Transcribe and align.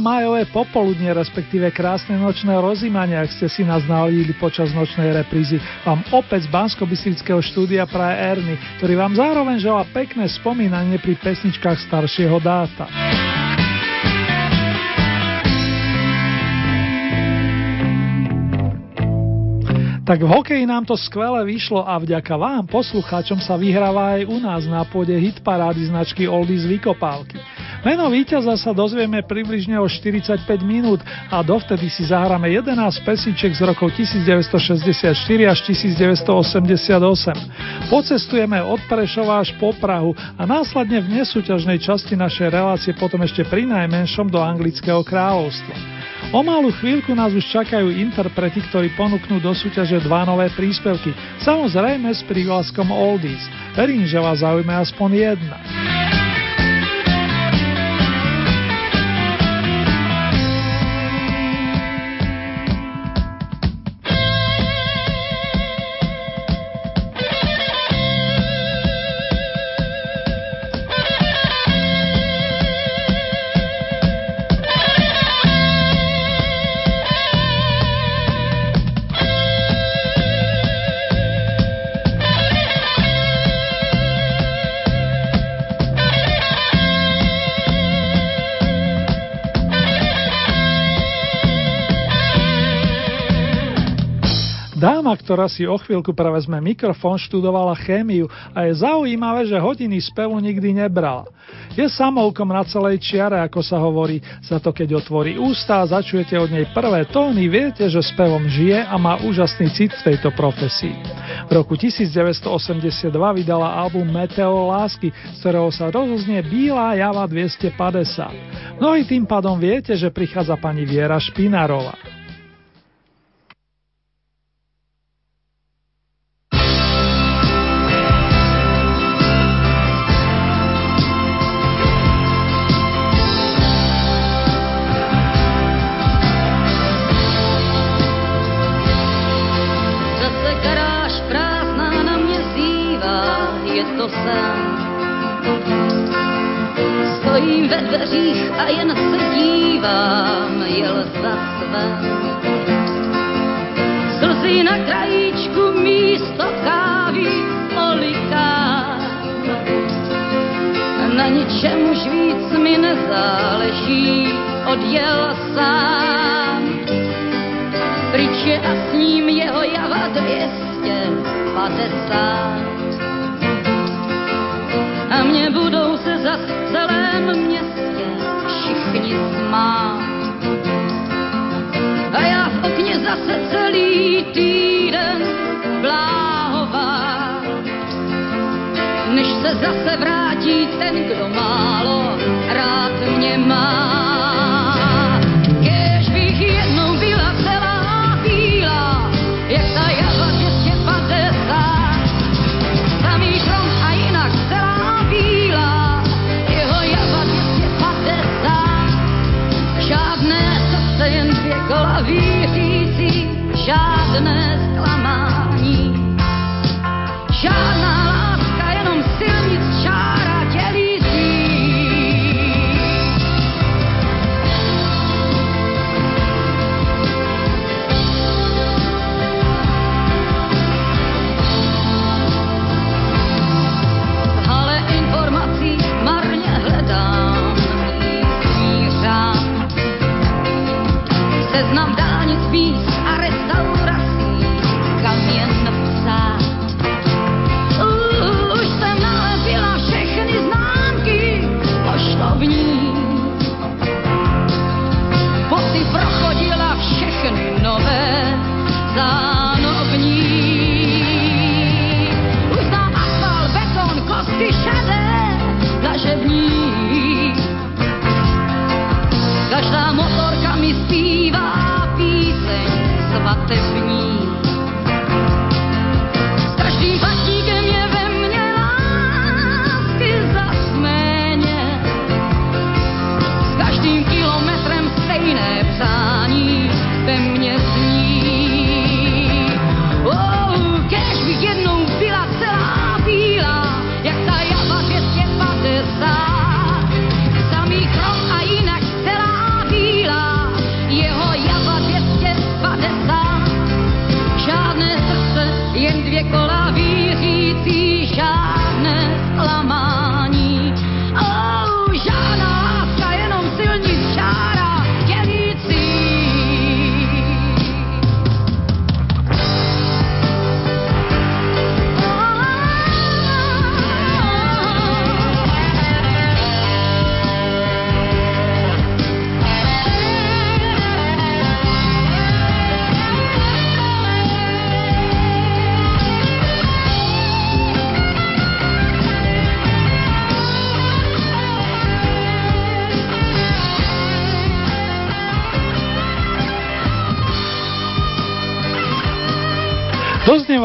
Majové 0.00 0.48
popoludne, 0.48 1.12
respektíve 1.12 1.70
krásne 1.70 2.16
nočné 2.16 2.56
rozímanie, 2.56 3.14
ak 3.14 3.30
ste 3.30 3.46
si 3.46 3.62
nás 3.62 3.84
nalíli 3.84 4.32
počas 4.34 4.72
nočnej 4.72 5.12
reprízy, 5.14 5.60
vám 5.84 6.00
opäť 6.10 6.48
z 6.48 6.52
bansko 6.52 6.84
štúdia 7.44 7.84
praje 7.84 8.16
Erny, 8.36 8.54
ktorý 8.80 8.94
vám 8.96 9.12
zároveň 9.14 9.56
žela 9.60 9.84
pekné 9.92 10.26
spomínanie 10.26 10.96
pri 10.98 11.14
pesničkách 11.20 11.78
staršieho 11.86 12.40
dáta. 12.40 12.88
Tak 20.10 20.26
v 20.26 20.32
hokeji 20.32 20.66
nám 20.66 20.82
to 20.82 20.98
skvele 20.98 21.38
vyšlo 21.46 21.86
a 21.86 21.94
vďaka 21.94 22.34
vám, 22.34 22.66
poslucháčom, 22.66 23.38
sa 23.38 23.54
vyhráva 23.54 24.18
aj 24.18 24.26
u 24.26 24.42
nás 24.42 24.66
na 24.66 24.82
pôde 24.82 25.14
hitparády 25.14 25.86
značky 25.86 26.26
Oldies 26.26 26.66
Vykopávky. 26.66 27.38
Meno 27.80 28.12
víťaza 28.12 28.60
sa 28.60 28.76
dozvieme 28.76 29.24
približne 29.24 29.80
o 29.80 29.88
45 29.88 30.44
minút 30.60 31.00
a 31.32 31.40
dovtedy 31.40 31.88
si 31.88 32.04
zahráme 32.04 32.52
11 32.52 32.76
pesíček 33.08 33.56
z 33.56 33.64
rokov 33.64 33.96
1964 33.96 35.16
až 35.48 35.58
1988. 35.64 36.28
Pocestujeme 37.88 38.60
od 38.60 38.84
Prešova 38.84 39.40
až 39.40 39.56
po 39.56 39.72
Prahu 39.72 40.12
a 40.12 40.44
následne 40.44 41.00
v 41.00 41.24
nesúťažnej 41.24 41.80
časti 41.80 42.20
našej 42.20 42.52
relácie 42.52 42.92
potom 42.92 43.24
ešte 43.24 43.48
pri 43.48 43.64
najmenšom 43.64 44.28
do 44.28 44.44
anglického 44.44 45.00
kráľovstva. 45.00 45.72
O 46.36 46.44
malú 46.44 46.68
chvíľku 46.76 47.16
nás 47.16 47.32
už 47.32 47.48
čakajú 47.48 47.88
interpreti, 47.96 48.60
ktorí 48.60 48.92
ponúknú 48.92 49.40
do 49.40 49.56
súťaže 49.56 50.04
dva 50.04 50.28
nové 50.28 50.52
príspevky, 50.52 51.16
samozrejme 51.40 52.12
s 52.12 52.20
prívlaskom 52.28 52.92
Oldies. 52.92 53.40
Verím, 53.72 54.04
že 54.04 54.20
vás 54.20 54.44
zaujme 54.44 54.70
aspoň 54.76 55.10
jedna. 55.16 55.56
Ktorá 95.20 95.46
si 95.46 95.68
o 95.68 95.76
chvíľku 95.76 96.16
prevezme 96.16 96.58
mikrofón, 96.58 97.20
študovala 97.20 97.76
chémiu 97.76 98.26
a 98.56 98.66
je 98.66 98.80
zaujímavé, 98.80 99.46
že 99.46 99.60
hodiny 99.60 100.00
spevu 100.00 100.40
nikdy 100.40 100.80
nebrala. 100.80 101.28
Je 101.74 101.86
samoukom 101.86 102.50
na 102.50 102.62
celej 102.66 102.98
čiare, 103.02 103.38
ako 103.42 103.60
sa 103.62 103.78
hovorí, 103.78 104.22
za 104.42 104.58
to 104.58 104.74
keď 104.74 105.02
otvorí 105.02 105.38
ústa 105.38 105.82
a 105.82 105.90
začujete 105.90 106.34
od 106.38 106.50
nej 106.50 106.66
prvé 106.74 107.06
tóny, 107.10 107.46
viete, 107.46 107.86
že 107.86 108.02
spevom 108.02 108.46
žije 108.46 108.82
a 108.86 108.94
má 108.98 109.22
úžasný 109.22 109.70
cit 109.74 109.94
v 110.02 110.14
tejto 110.14 110.34
profesii. 110.34 110.94
V 111.46 111.50
roku 111.54 111.74
1982 111.78 113.10
vydala 113.10 113.78
album 113.78 114.06
Meteo 114.06 114.70
lásky, 114.70 115.10
z 115.10 115.38
ktorého 115.42 115.70
sa 115.70 115.90
rozoznie 115.90 116.42
Bílá 116.42 116.98
java 116.98 117.26
250. 117.26 118.78
Mnohí 118.78 119.02
tým 119.06 119.26
pádom 119.26 119.58
viete, 119.58 119.94
že 119.94 120.10
prichádza 120.10 120.56
pani 120.58 120.86
Viera 120.86 121.18
Špinarová. 121.18 122.19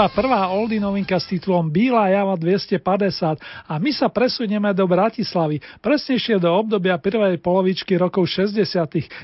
Doznieva 0.05 0.21
prvá 0.21 0.53
oldy 0.53 0.77
novinka 0.77 1.17
s 1.17 1.25
titulom 1.25 1.65
Bílá 1.65 2.13
java 2.13 2.37
250 2.37 3.41
a 3.65 3.73
my 3.81 3.89
sa 3.89 4.05
presunieme 4.05 4.69
do 4.77 4.85
Bratislavy, 4.85 5.57
presnejšie 5.81 6.37
do 6.37 6.45
obdobia 6.53 7.01
prvej 7.01 7.41
polovičky 7.41 7.97
rokov 7.97 8.29
60 8.29 8.69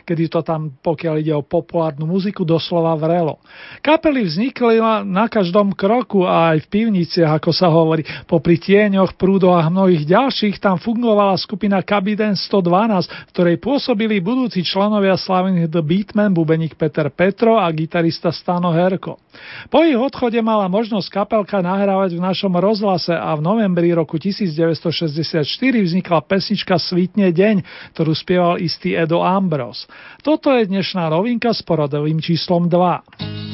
kedy 0.02 0.24
to 0.26 0.42
tam, 0.42 0.74
pokiaľ 0.82 1.16
ide 1.22 1.38
o 1.38 1.46
populárnu 1.46 2.10
muziku, 2.10 2.42
doslova 2.42 2.98
vrelo. 2.98 3.38
Kapely 3.86 4.26
vznikli 4.26 4.82
na 5.06 5.30
každom 5.30 5.78
kroku 5.78 6.26
a 6.26 6.58
aj 6.58 6.66
v 6.66 6.72
pivniciach, 6.74 7.38
ako 7.38 7.54
sa 7.54 7.70
hovorí. 7.70 8.02
Popri 8.26 8.58
tieňoch, 8.58 9.22
prúdoch 9.22 9.62
a 9.62 9.70
mnohých 9.70 10.10
ďalších 10.10 10.58
tam 10.58 10.82
fungovala 10.82 11.38
skupina 11.38 11.86
Kabiden 11.86 12.34
112, 12.34 13.30
v 13.30 13.32
ktorej 13.38 13.62
pôsobili 13.62 14.18
budúci 14.18 14.66
členovia 14.66 15.14
slavených 15.14 15.70
The 15.70 15.84
Beatman, 15.86 16.34
bubeník 16.34 16.74
Peter 16.74 17.14
Petro 17.14 17.62
a 17.62 17.70
gitarista 17.70 18.34
Stano 18.34 18.74
Herko. 18.74 19.22
Po 19.70 19.86
ich 19.86 19.96
odchode 19.96 20.42
mala 20.42 20.71
možnosť 20.72 21.12
kapelka 21.12 21.60
nahrávať 21.60 22.16
v 22.16 22.24
našom 22.24 22.56
rozhlase 22.56 23.12
a 23.12 23.36
v 23.36 23.44
novembri 23.44 23.92
roku 23.92 24.16
1964 24.16 25.44
vznikla 25.84 26.24
pesnička 26.24 26.80
Svítne 26.80 27.36
deň, 27.36 27.56
ktorú 27.92 28.16
spieval 28.16 28.56
istý 28.64 28.96
Edo 28.96 29.20
Ambros. 29.20 29.92
Toto 30.24 30.56
je 30.56 30.72
dnešná 30.72 31.12
novinka 31.12 31.52
s 31.52 31.60
porodovým 31.60 32.24
číslom 32.24 32.72
2. 32.72 33.52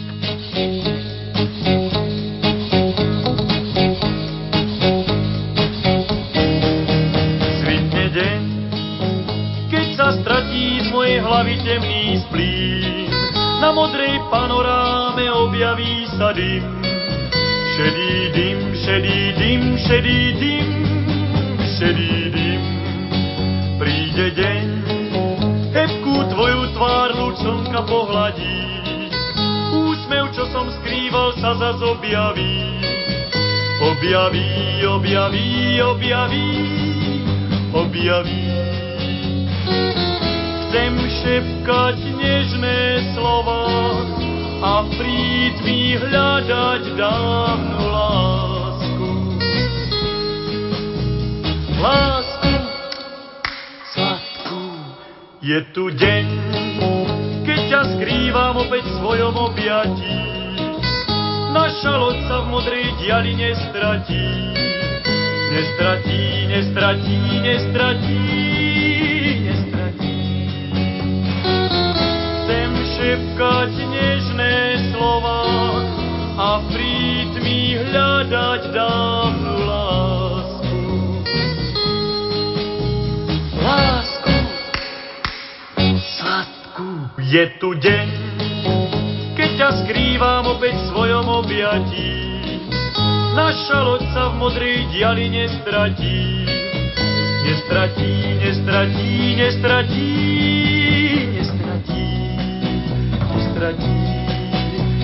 stratí 10.27 10.83
z 10.83 10.87
mojej 10.91 11.19
hlavy 11.23 11.55
temný 11.63 12.19
splín. 12.27 13.07
Na 13.63 13.71
modrej 13.71 14.19
panoráme 14.27 15.23
objaví 15.31 16.03
sa 16.19 16.35
dym. 16.35 16.86
Šedý 17.77 18.33
dym, 18.33 18.57
šedý 21.77 22.33
dym. 22.33 22.61
Príde 23.77 24.33
deň, 24.33 24.65
hebkú 25.77 26.15
tvoju 26.33 26.73
tvár 26.73 27.09
lučonka 27.13 27.85
pohladí. 27.85 28.81
Úsmev, 29.77 30.33
čo 30.33 30.49
som 30.49 30.73
skrýval, 30.81 31.37
sa 31.37 31.53
zas 31.53 31.77
objaví. 31.77 32.81
Objaví, 33.93 34.81
objaví, 34.81 35.77
objaví, 35.77 36.49
objaví. 37.77 38.43
Chcem 40.65 40.93
šepkať 40.97 41.97
nežné 42.17 43.05
slova 43.13 43.69
a 44.57 44.81
v 44.89 44.89
mi 45.61 45.93
hľadať 45.93 46.83
dávnu 46.97 47.81
lásku. 47.93 49.09
Lásku 51.77 52.53
sladkú. 53.93 54.63
Je 55.45 55.59
tu 55.77 55.93
deň, 55.93 56.25
keď 57.45 57.59
ťa 57.69 57.81
skrývam 57.97 58.57
opäť 58.57 58.83
v 58.89 58.95
svojom 58.97 59.35
objatí. 59.37 60.17
Naša 61.53 61.93
loď 62.01 62.17
sa 62.25 62.37
v 62.41 62.45
modrej 62.49 62.85
diali 63.01 63.33
nestratí. 63.37 64.25
Nestratí, 65.53 66.23
nestratí, 66.49 67.19
nestratí. 67.45 68.46
Šepkať 73.07 73.71
nežné 73.71 74.55
slova 74.91 75.47
a 76.35 76.59
v 76.59 76.63
prítmi 76.75 77.79
hľadať 77.79 78.61
dávnu 78.75 79.53
lásku. 79.63 80.75
Lásku 83.63 84.35
sladkú. 86.19 86.91
Je 87.31 87.43
tu 87.63 87.79
deň, 87.79 88.07
keď 89.39 89.49
ťa 89.55 89.69
skrývam 89.87 90.43
opäť 90.51 90.75
v 90.75 90.87
svojom 90.91 91.31
objatí. 91.31 92.11
Naša 93.39 93.87
loď 93.87 94.03
sa 94.11 94.35
v 94.35 94.43
modrej 94.43 94.83
diali 94.91 95.31
nestratí. 95.31 96.43
Nestratí, 97.47 98.35
nestratí, 98.43 99.15
nestratí 99.39 100.66
nestratí, 103.57 103.89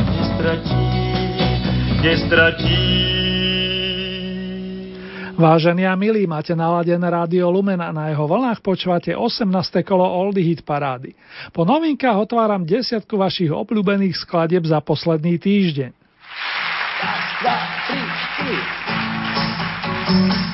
nestratí, 0.06 0.78
nestratí. 2.06 2.78
Vážení 5.34 5.90
a 5.90 5.98
milí, 5.98 6.30
máte 6.30 6.54
naladené 6.54 7.10
rádio 7.10 7.50
Lumen 7.50 7.82
a 7.82 7.90
na 7.90 8.14
jeho 8.14 8.30
vlnách 8.30 8.62
počúvate 8.62 9.18
18. 9.18 9.50
kolo 9.82 10.06
Oldie 10.06 10.46
Hit 10.46 10.62
parády. 10.62 11.18
Po 11.50 11.66
novinkách 11.66 12.30
otváram 12.30 12.62
desiatku 12.62 13.18
vašich 13.18 13.50
obľúbených 13.50 14.22
skladieb 14.22 14.70
za 14.70 14.86
posledný 14.86 15.42
týždeň. 15.42 15.90
Raz, 17.02 17.26
dva, 17.42 17.58
tri, 17.90 18.02
tri. 18.38 20.53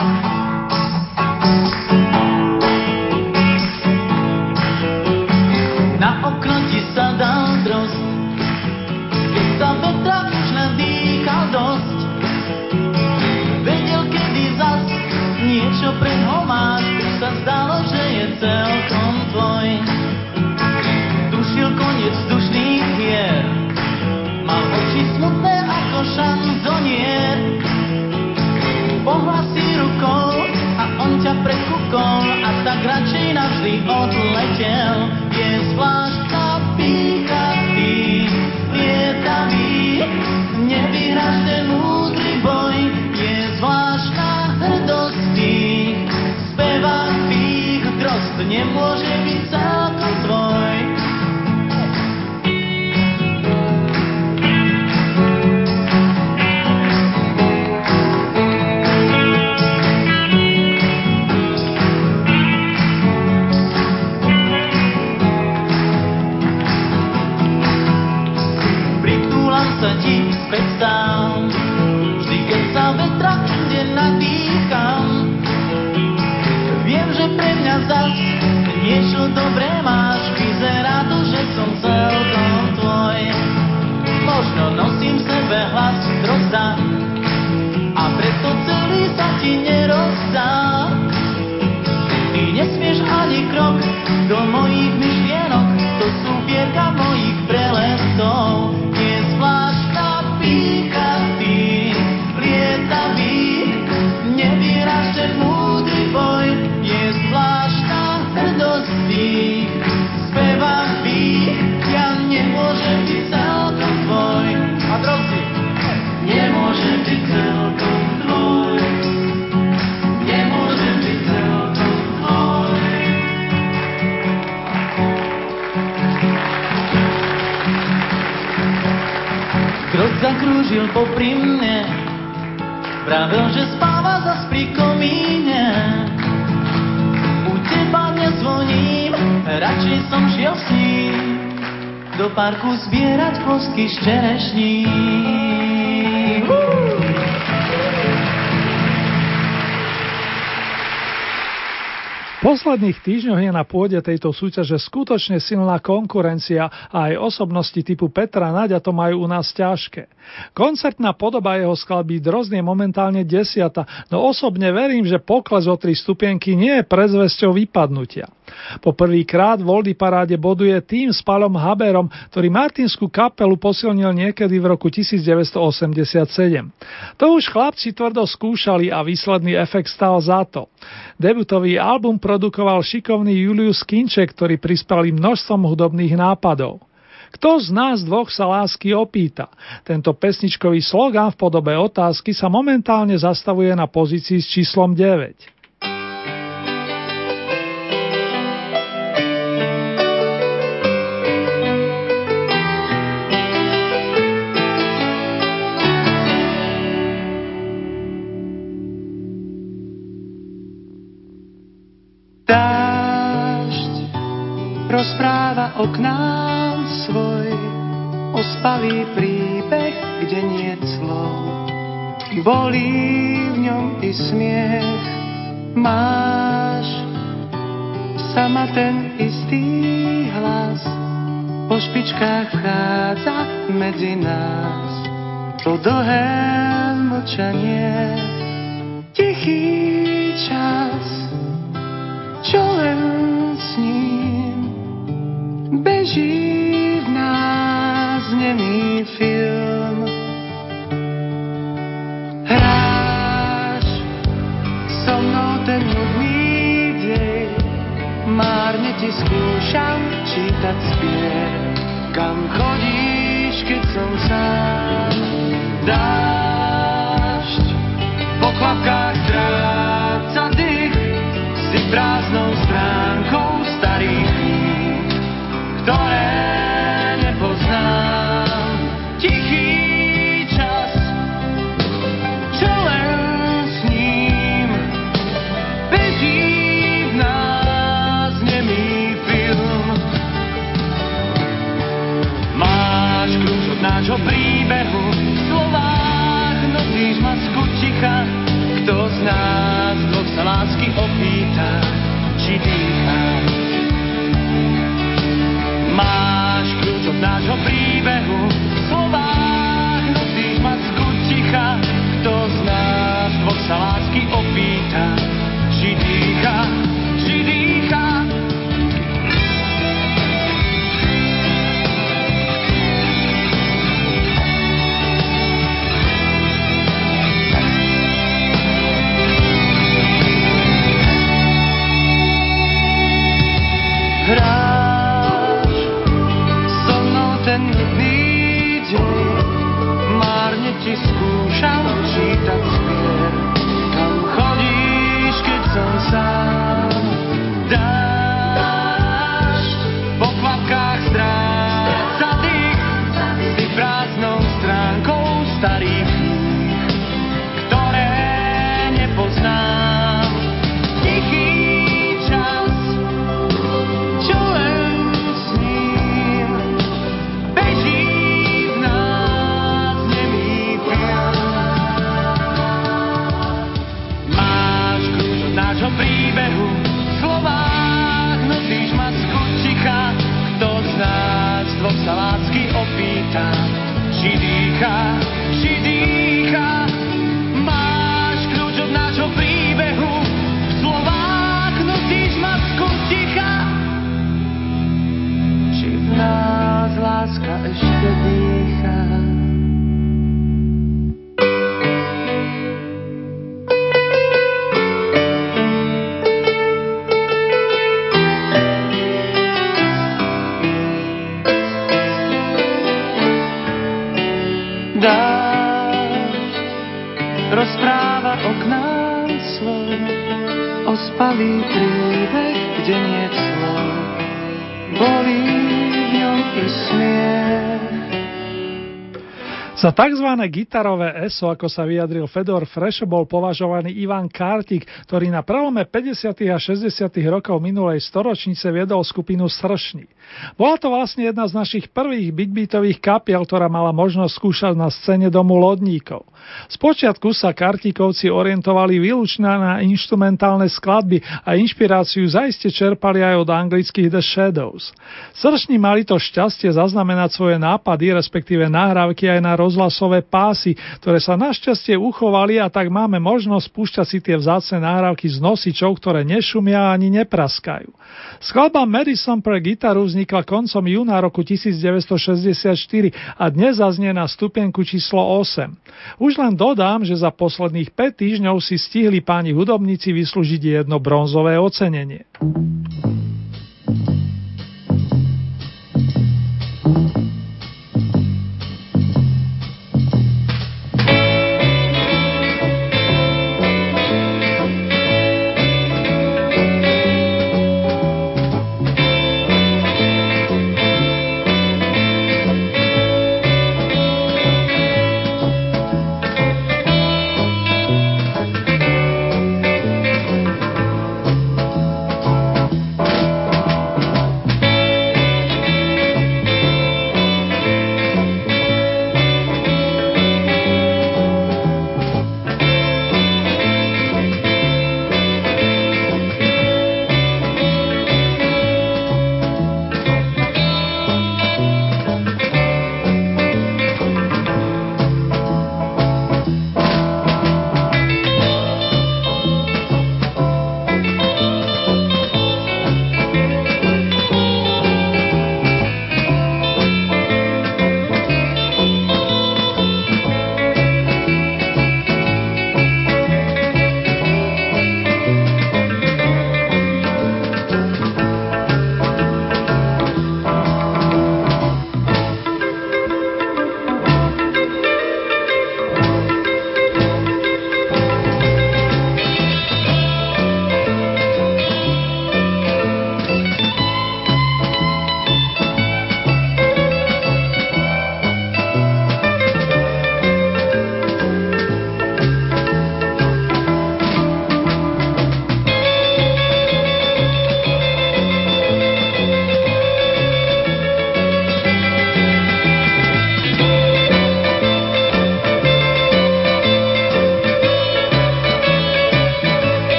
Don't 94.09 94.68
popri 131.19 131.35
mne, 131.35 131.83
pravil, 133.03 133.51
že 133.51 133.75
spáva 133.75 134.23
zas 134.23 134.47
pri 134.47 134.71
komíne. 134.71 135.67
U 137.43 137.59
teba 137.67 138.15
nezvoním, 138.15 139.11
radšej 139.43 139.99
som 140.07 140.23
šiel 140.31 140.55
s 140.55 140.67
ním, 140.71 141.15
do 142.15 142.31
parku 142.31 142.71
zbierať 142.87 143.35
kosky 143.43 143.91
z 143.91 143.95
čerešní. 143.99 144.75
Posledných 152.39 152.99
týždňoch 153.03 153.41
je 153.41 153.51
na 153.51 153.63
pôde 153.67 153.99
tejto 153.99 154.31
súťaže 154.31 154.79
skutočne 154.79 155.39
silná 155.43 155.77
konkurencia 155.83 156.71
a 156.89 157.11
aj 157.11 157.19
osobnosti 157.19 157.79
typu 157.83 158.07
Petra 158.07 158.51
Naďa 158.51 158.79
to 158.79 158.95
majú 158.95 159.23
u 159.23 159.27
nás 159.27 159.51
ťažké. 159.51 160.07
Koncertná 160.53 161.13
podoba 161.17 161.57
jeho 161.57 161.73
skladby 161.73 162.21
Drozd 162.21 162.53
je 162.53 162.63
momentálne 162.63 163.25
desiata, 163.25 163.85
no 164.13 164.29
osobne 164.29 164.69
verím, 164.69 165.03
že 165.05 165.19
pokles 165.19 165.65
o 165.65 165.75
tri 165.75 165.97
stupienky 165.97 166.53
nie 166.53 166.79
je 166.79 166.87
prezvesťou 166.87 167.55
vypadnutia. 167.55 168.29
Po 168.81 168.93
prvýkrát 168.93 169.61
v 169.61 169.93
paráde 169.93 170.35
boduje 170.37 170.73
tým 170.81 171.13
s 171.13 171.21
Palom 171.21 171.53
Haberom, 171.53 172.09
ktorý 172.33 172.49
Martinskú 172.49 173.09
kapelu 173.09 173.55
posilnil 173.57 174.09
niekedy 174.13 174.57
v 174.57 174.65
roku 174.73 174.89
1987. 174.89 175.53
To 177.17 177.25
už 177.37 177.43
chlapci 177.49 177.93
tvrdo 177.93 178.25
skúšali 178.25 178.89
a 178.89 179.05
výsledný 179.05 179.53
efekt 179.57 179.89
stal 179.93 180.17
za 180.21 180.45
to. 180.49 180.69
Debutový 181.19 181.77
album 181.77 182.17
produkoval 182.29 182.85
šikovný 182.85 183.33
Julius 183.33 183.81
Kinček, 183.81 184.37
ktorý 184.37 184.61
prispali 184.61 185.09
množstvom 185.09 185.65
hudobných 185.65 186.13
nápadov. 186.13 186.77
Kto 187.33 187.57
z 187.57 187.73
nás 187.73 188.05
dvoch 188.05 188.29
sa 188.29 188.45
lásky 188.45 188.93
opýta? 188.93 189.49
Tento 189.81 190.13
pesničkový 190.13 190.77
slogan 190.77 191.33
v 191.33 191.41
podobe 191.41 191.73
otázky 191.73 192.29
sa 192.37 192.45
momentálne 192.45 193.17
zastavuje 193.17 193.73
na 193.73 193.89
pozícii 193.89 194.45
s 194.45 194.45
číslom 194.45 194.93
9. 194.93 195.58
rozpráva 214.99 215.79
o 215.79 215.87
nám 215.95 216.83
svoj, 217.07 217.47
ospalý 218.35 219.07
príbeh, 219.15 219.95
kde 220.19 220.39
nie 220.43 220.75
slov. 220.99 221.71
Bolí 222.43 223.47
v 223.55 223.57
ňom 223.63 224.03
i 224.03 224.11
smiech, 224.11 225.03
máš 225.79 226.83
sama 228.35 228.67
ten 228.75 229.15
istý 229.15 230.27
hlas, 230.35 230.83
po 231.71 231.79
špičkách 231.79 232.59
chádza 232.59 233.71
medzi 233.71 234.19
nás. 234.19 234.91
To 235.63 235.79
dlhé 235.79 236.27
mlčanie, 237.07 238.19
tichý 239.15 240.35
čas, 240.43 241.07
čo 242.43 242.59
len 242.59 242.99
s 243.55 243.69
ním 243.79 244.08
beží 245.69 247.01
v 247.05 247.07
nás 247.13 248.23
nemý 248.33 249.05
film. 249.17 250.09
Hráš 252.49 253.85
so 255.05 255.15
mnou 255.21 255.61
ten 255.69 255.85
nudný 255.85 256.97
dej, 257.05 257.45
márne 258.25 258.97
ti 258.97 259.13
skúšam 259.13 259.99
čítať 260.25 260.77
spier. 260.97 261.51
Kam 262.17 262.49
chodíš, 262.49 263.55
keď 263.69 263.83
som 263.93 264.11
sám? 264.25 265.13
Dášť 265.85 267.65
po 268.41 268.49
tzv. 429.99 430.29
gitarové 430.47 431.27
ESO, 431.27 431.51
ako 431.51 431.67
sa 431.67 431.83
vyjadril 431.83 432.23
Fedor 432.31 432.63
Fresh, 432.63 433.03
bol 433.03 433.27
považovaný 433.27 433.91
Ivan 433.99 434.31
Kartik, 434.31 434.87
ktorý 435.03 435.27
na 435.27 435.43
prelome 435.43 435.83
50. 435.83 436.39
a 436.47 436.55
60. 436.55 436.87
rokov 437.27 437.59
minulej 437.59 437.99
storočnice 438.07 438.71
viedol 438.71 439.03
skupinu 439.03 439.51
Sršni. 439.51 440.07
Bola 440.55 440.75
to 440.75 440.91
vlastne 440.91 441.27
jedna 441.27 441.47
z 441.47 441.53
našich 441.55 441.85
prvých 441.91 442.29
big 442.35 442.51
beatových 442.51 442.99
kapiel, 442.99 443.41
ktorá 443.43 443.71
mala 443.71 443.95
možnosť 443.95 444.33
skúšať 444.35 444.73
na 444.75 444.91
scéne 444.91 445.31
domu 445.31 445.57
lodníkov. 445.57 446.27
Spočiatku 446.71 447.35
sa 447.35 447.53
Kartíkovci 447.53 448.31
orientovali 448.31 448.97
výlučne 448.97 449.45
na 449.45 449.73
instrumentálne 449.83 450.65
skladby 450.67 451.21
a 451.45 451.55
inšpiráciu 451.55 452.25
zaiste 452.25 452.71
čerpali 452.73 453.21
aj 453.21 453.35
od 453.45 453.49
anglických 453.49 454.09
The 454.09 454.23
Shadows. 454.23 454.91
Sršni 455.35 455.77
mali 455.77 456.03
to 456.07 456.17
šťastie 456.17 456.71
zaznamenať 456.73 457.29
svoje 457.35 457.57
nápady, 457.61 458.15
respektíve 458.15 458.65
nahrávky 458.67 459.29
aj 459.29 459.39
na 459.43 459.53
rozhlasové 459.55 460.25
pásy, 460.25 460.73
ktoré 461.03 461.21
sa 461.21 461.37
našťastie 461.37 461.95
uchovali 461.99 462.57
a 462.57 462.71
tak 462.71 462.89
máme 462.89 463.21
možnosť 463.21 463.67
púšťať 463.69 464.05
si 464.07 464.17
tie 464.23 464.35
vzácne 464.39 464.81
nahrávky 464.81 465.29
z 465.29 465.37
nosičov, 465.43 465.99
ktoré 465.99 466.25
nešumia 466.25 466.91
ani 466.91 467.13
nepraskajú. 467.21 467.91
Skladba 468.41 468.87
Madison 468.89 469.43
pre 469.43 469.59
gitaru 469.61 470.07
koncom 470.25 470.83
júna 470.87 471.19
roku 471.19 471.43
1964 471.45 473.37
a 473.37 473.45
dnes 473.51 473.77
zaznie 473.77 474.09
na 474.15 474.25
stupienku 474.25 474.81
číslo 474.87 475.21
8. 475.43 475.69
Už 476.17 476.39
len 476.39 476.55
dodám, 476.55 477.03
že 477.03 477.19
za 477.19 477.29
posledných 477.29 477.91
5 477.91 478.19
týždňov 478.19 478.57
si 478.63 478.79
stihli 478.79 479.21
páni 479.21 479.51
hudobníci 479.51 480.15
vyslúžiť 480.15 480.83
jedno 480.83 480.97
bronzové 480.97 481.59
ocenenie. 481.59 482.25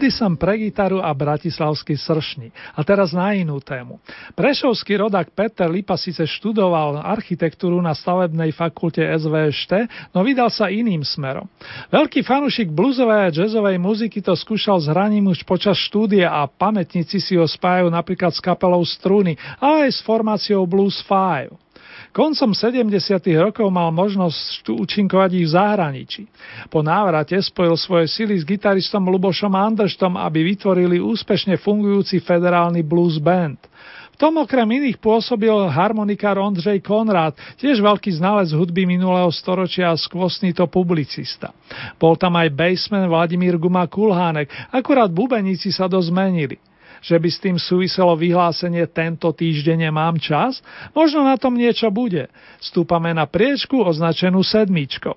Madison 0.00 0.32
pre 0.32 0.56
gitaru 0.56 1.04
a 1.04 1.12
bratislavský 1.12 1.92
sršni. 1.92 2.48
A 2.72 2.80
teraz 2.88 3.12
na 3.12 3.36
inú 3.36 3.60
tému. 3.60 4.00
Prešovský 4.32 4.96
rodák 4.96 5.28
Peter 5.36 5.68
Lipa 5.68 6.00
síce 6.00 6.24
študoval 6.24 7.04
architektúru 7.04 7.76
na 7.84 7.92
stavebnej 7.92 8.56
fakulte 8.56 9.04
SVŠT, 9.04 9.92
no 10.16 10.24
vydal 10.24 10.48
sa 10.48 10.72
iným 10.72 11.04
smerom. 11.04 11.44
Veľký 11.92 12.24
fanúšik 12.24 12.72
bluesovej 12.72 13.28
a 13.28 13.34
jazzovej 13.44 13.76
muziky 13.76 14.24
to 14.24 14.32
skúšal 14.32 14.80
s 14.80 14.88
hraním 14.88 15.28
už 15.28 15.44
počas 15.44 15.76
štúdia 15.76 16.32
a 16.32 16.48
pamätníci 16.48 17.20
si 17.20 17.36
ho 17.36 17.44
spájajú 17.44 17.92
napríklad 17.92 18.32
s 18.32 18.40
kapelou 18.40 18.80
Struny, 18.80 19.36
ale 19.60 19.92
aj 19.92 20.00
s 20.00 20.00
formáciou 20.00 20.64
Blues 20.64 20.96
5. 21.04 21.69
Koncom 22.10 22.50
70. 22.50 22.90
rokov 23.38 23.70
mal 23.70 23.94
možnosť 23.94 24.66
účinkovať 24.66 25.30
ich 25.38 25.46
v 25.46 25.54
zahraničí. 25.54 26.22
Po 26.66 26.82
návrate 26.82 27.38
spojil 27.38 27.78
svoje 27.78 28.10
sily 28.10 28.34
s 28.34 28.42
gitaristom 28.42 29.06
Lubošom 29.06 29.54
Anderštom, 29.54 30.18
aby 30.18 30.42
vytvorili 30.42 30.98
úspešne 30.98 31.54
fungujúci 31.62 32.18
federálny 32.18 32.82
blues 32.82 33.22
band. 33.22 33.62
V 34.10 34.16
tom 34.18 34.42
okrem 34.42 34.66
iných 34.66 34.98
pôsobil 34.98 35.54
harmonikár 35.70 36.42
Ondřej 36.42 36.82
Konrád, 36.82 37.38
tiež 37.62 37.78
veľký 37.78 38.18
znalec 38.18 38.50
hudby 38.58 38.90
minulého 38.90 39.30
storočia 39.30 39.94
a 39.94 39.96
skvostný 39.96 40.50
to 40.50 40.66
publicista. 40.66 41.54
Bol 41.94 42.18
tam 42.18 42.34
aj 42.36 42.50
bassman 42.50 43.06
Vladimír 43.06 43.54
Guma 43.54 43.86
Kulhánek, 43.86 44.50
akurát 44.74 45.08
bubeníci 45.14 45.70
sa 45.70 45.86
dozmenili 45.86 46.58
že 47.00 47.16
by 47.16 47.28
s 47.28 47.38
tým 47.40 47.56
súviselo 47.56 48.12
vyhlásenie 48.16 48.84
tento 48.88 49.32
týždeň 49.32 49.90
nemám 49.90 50.20
čas? 50.20 50.60
Možno 50.92 51.24
na 51.24 51.40
tom 51.40 51.56
niečo 51.56 51.88
bude. 51.88 52.28
Stúpame 52.60 53.10
na 53.16 53.24
priečku 53.24 53.80
označenú 53.80 54.44
sedmičkou. 54.44 55.16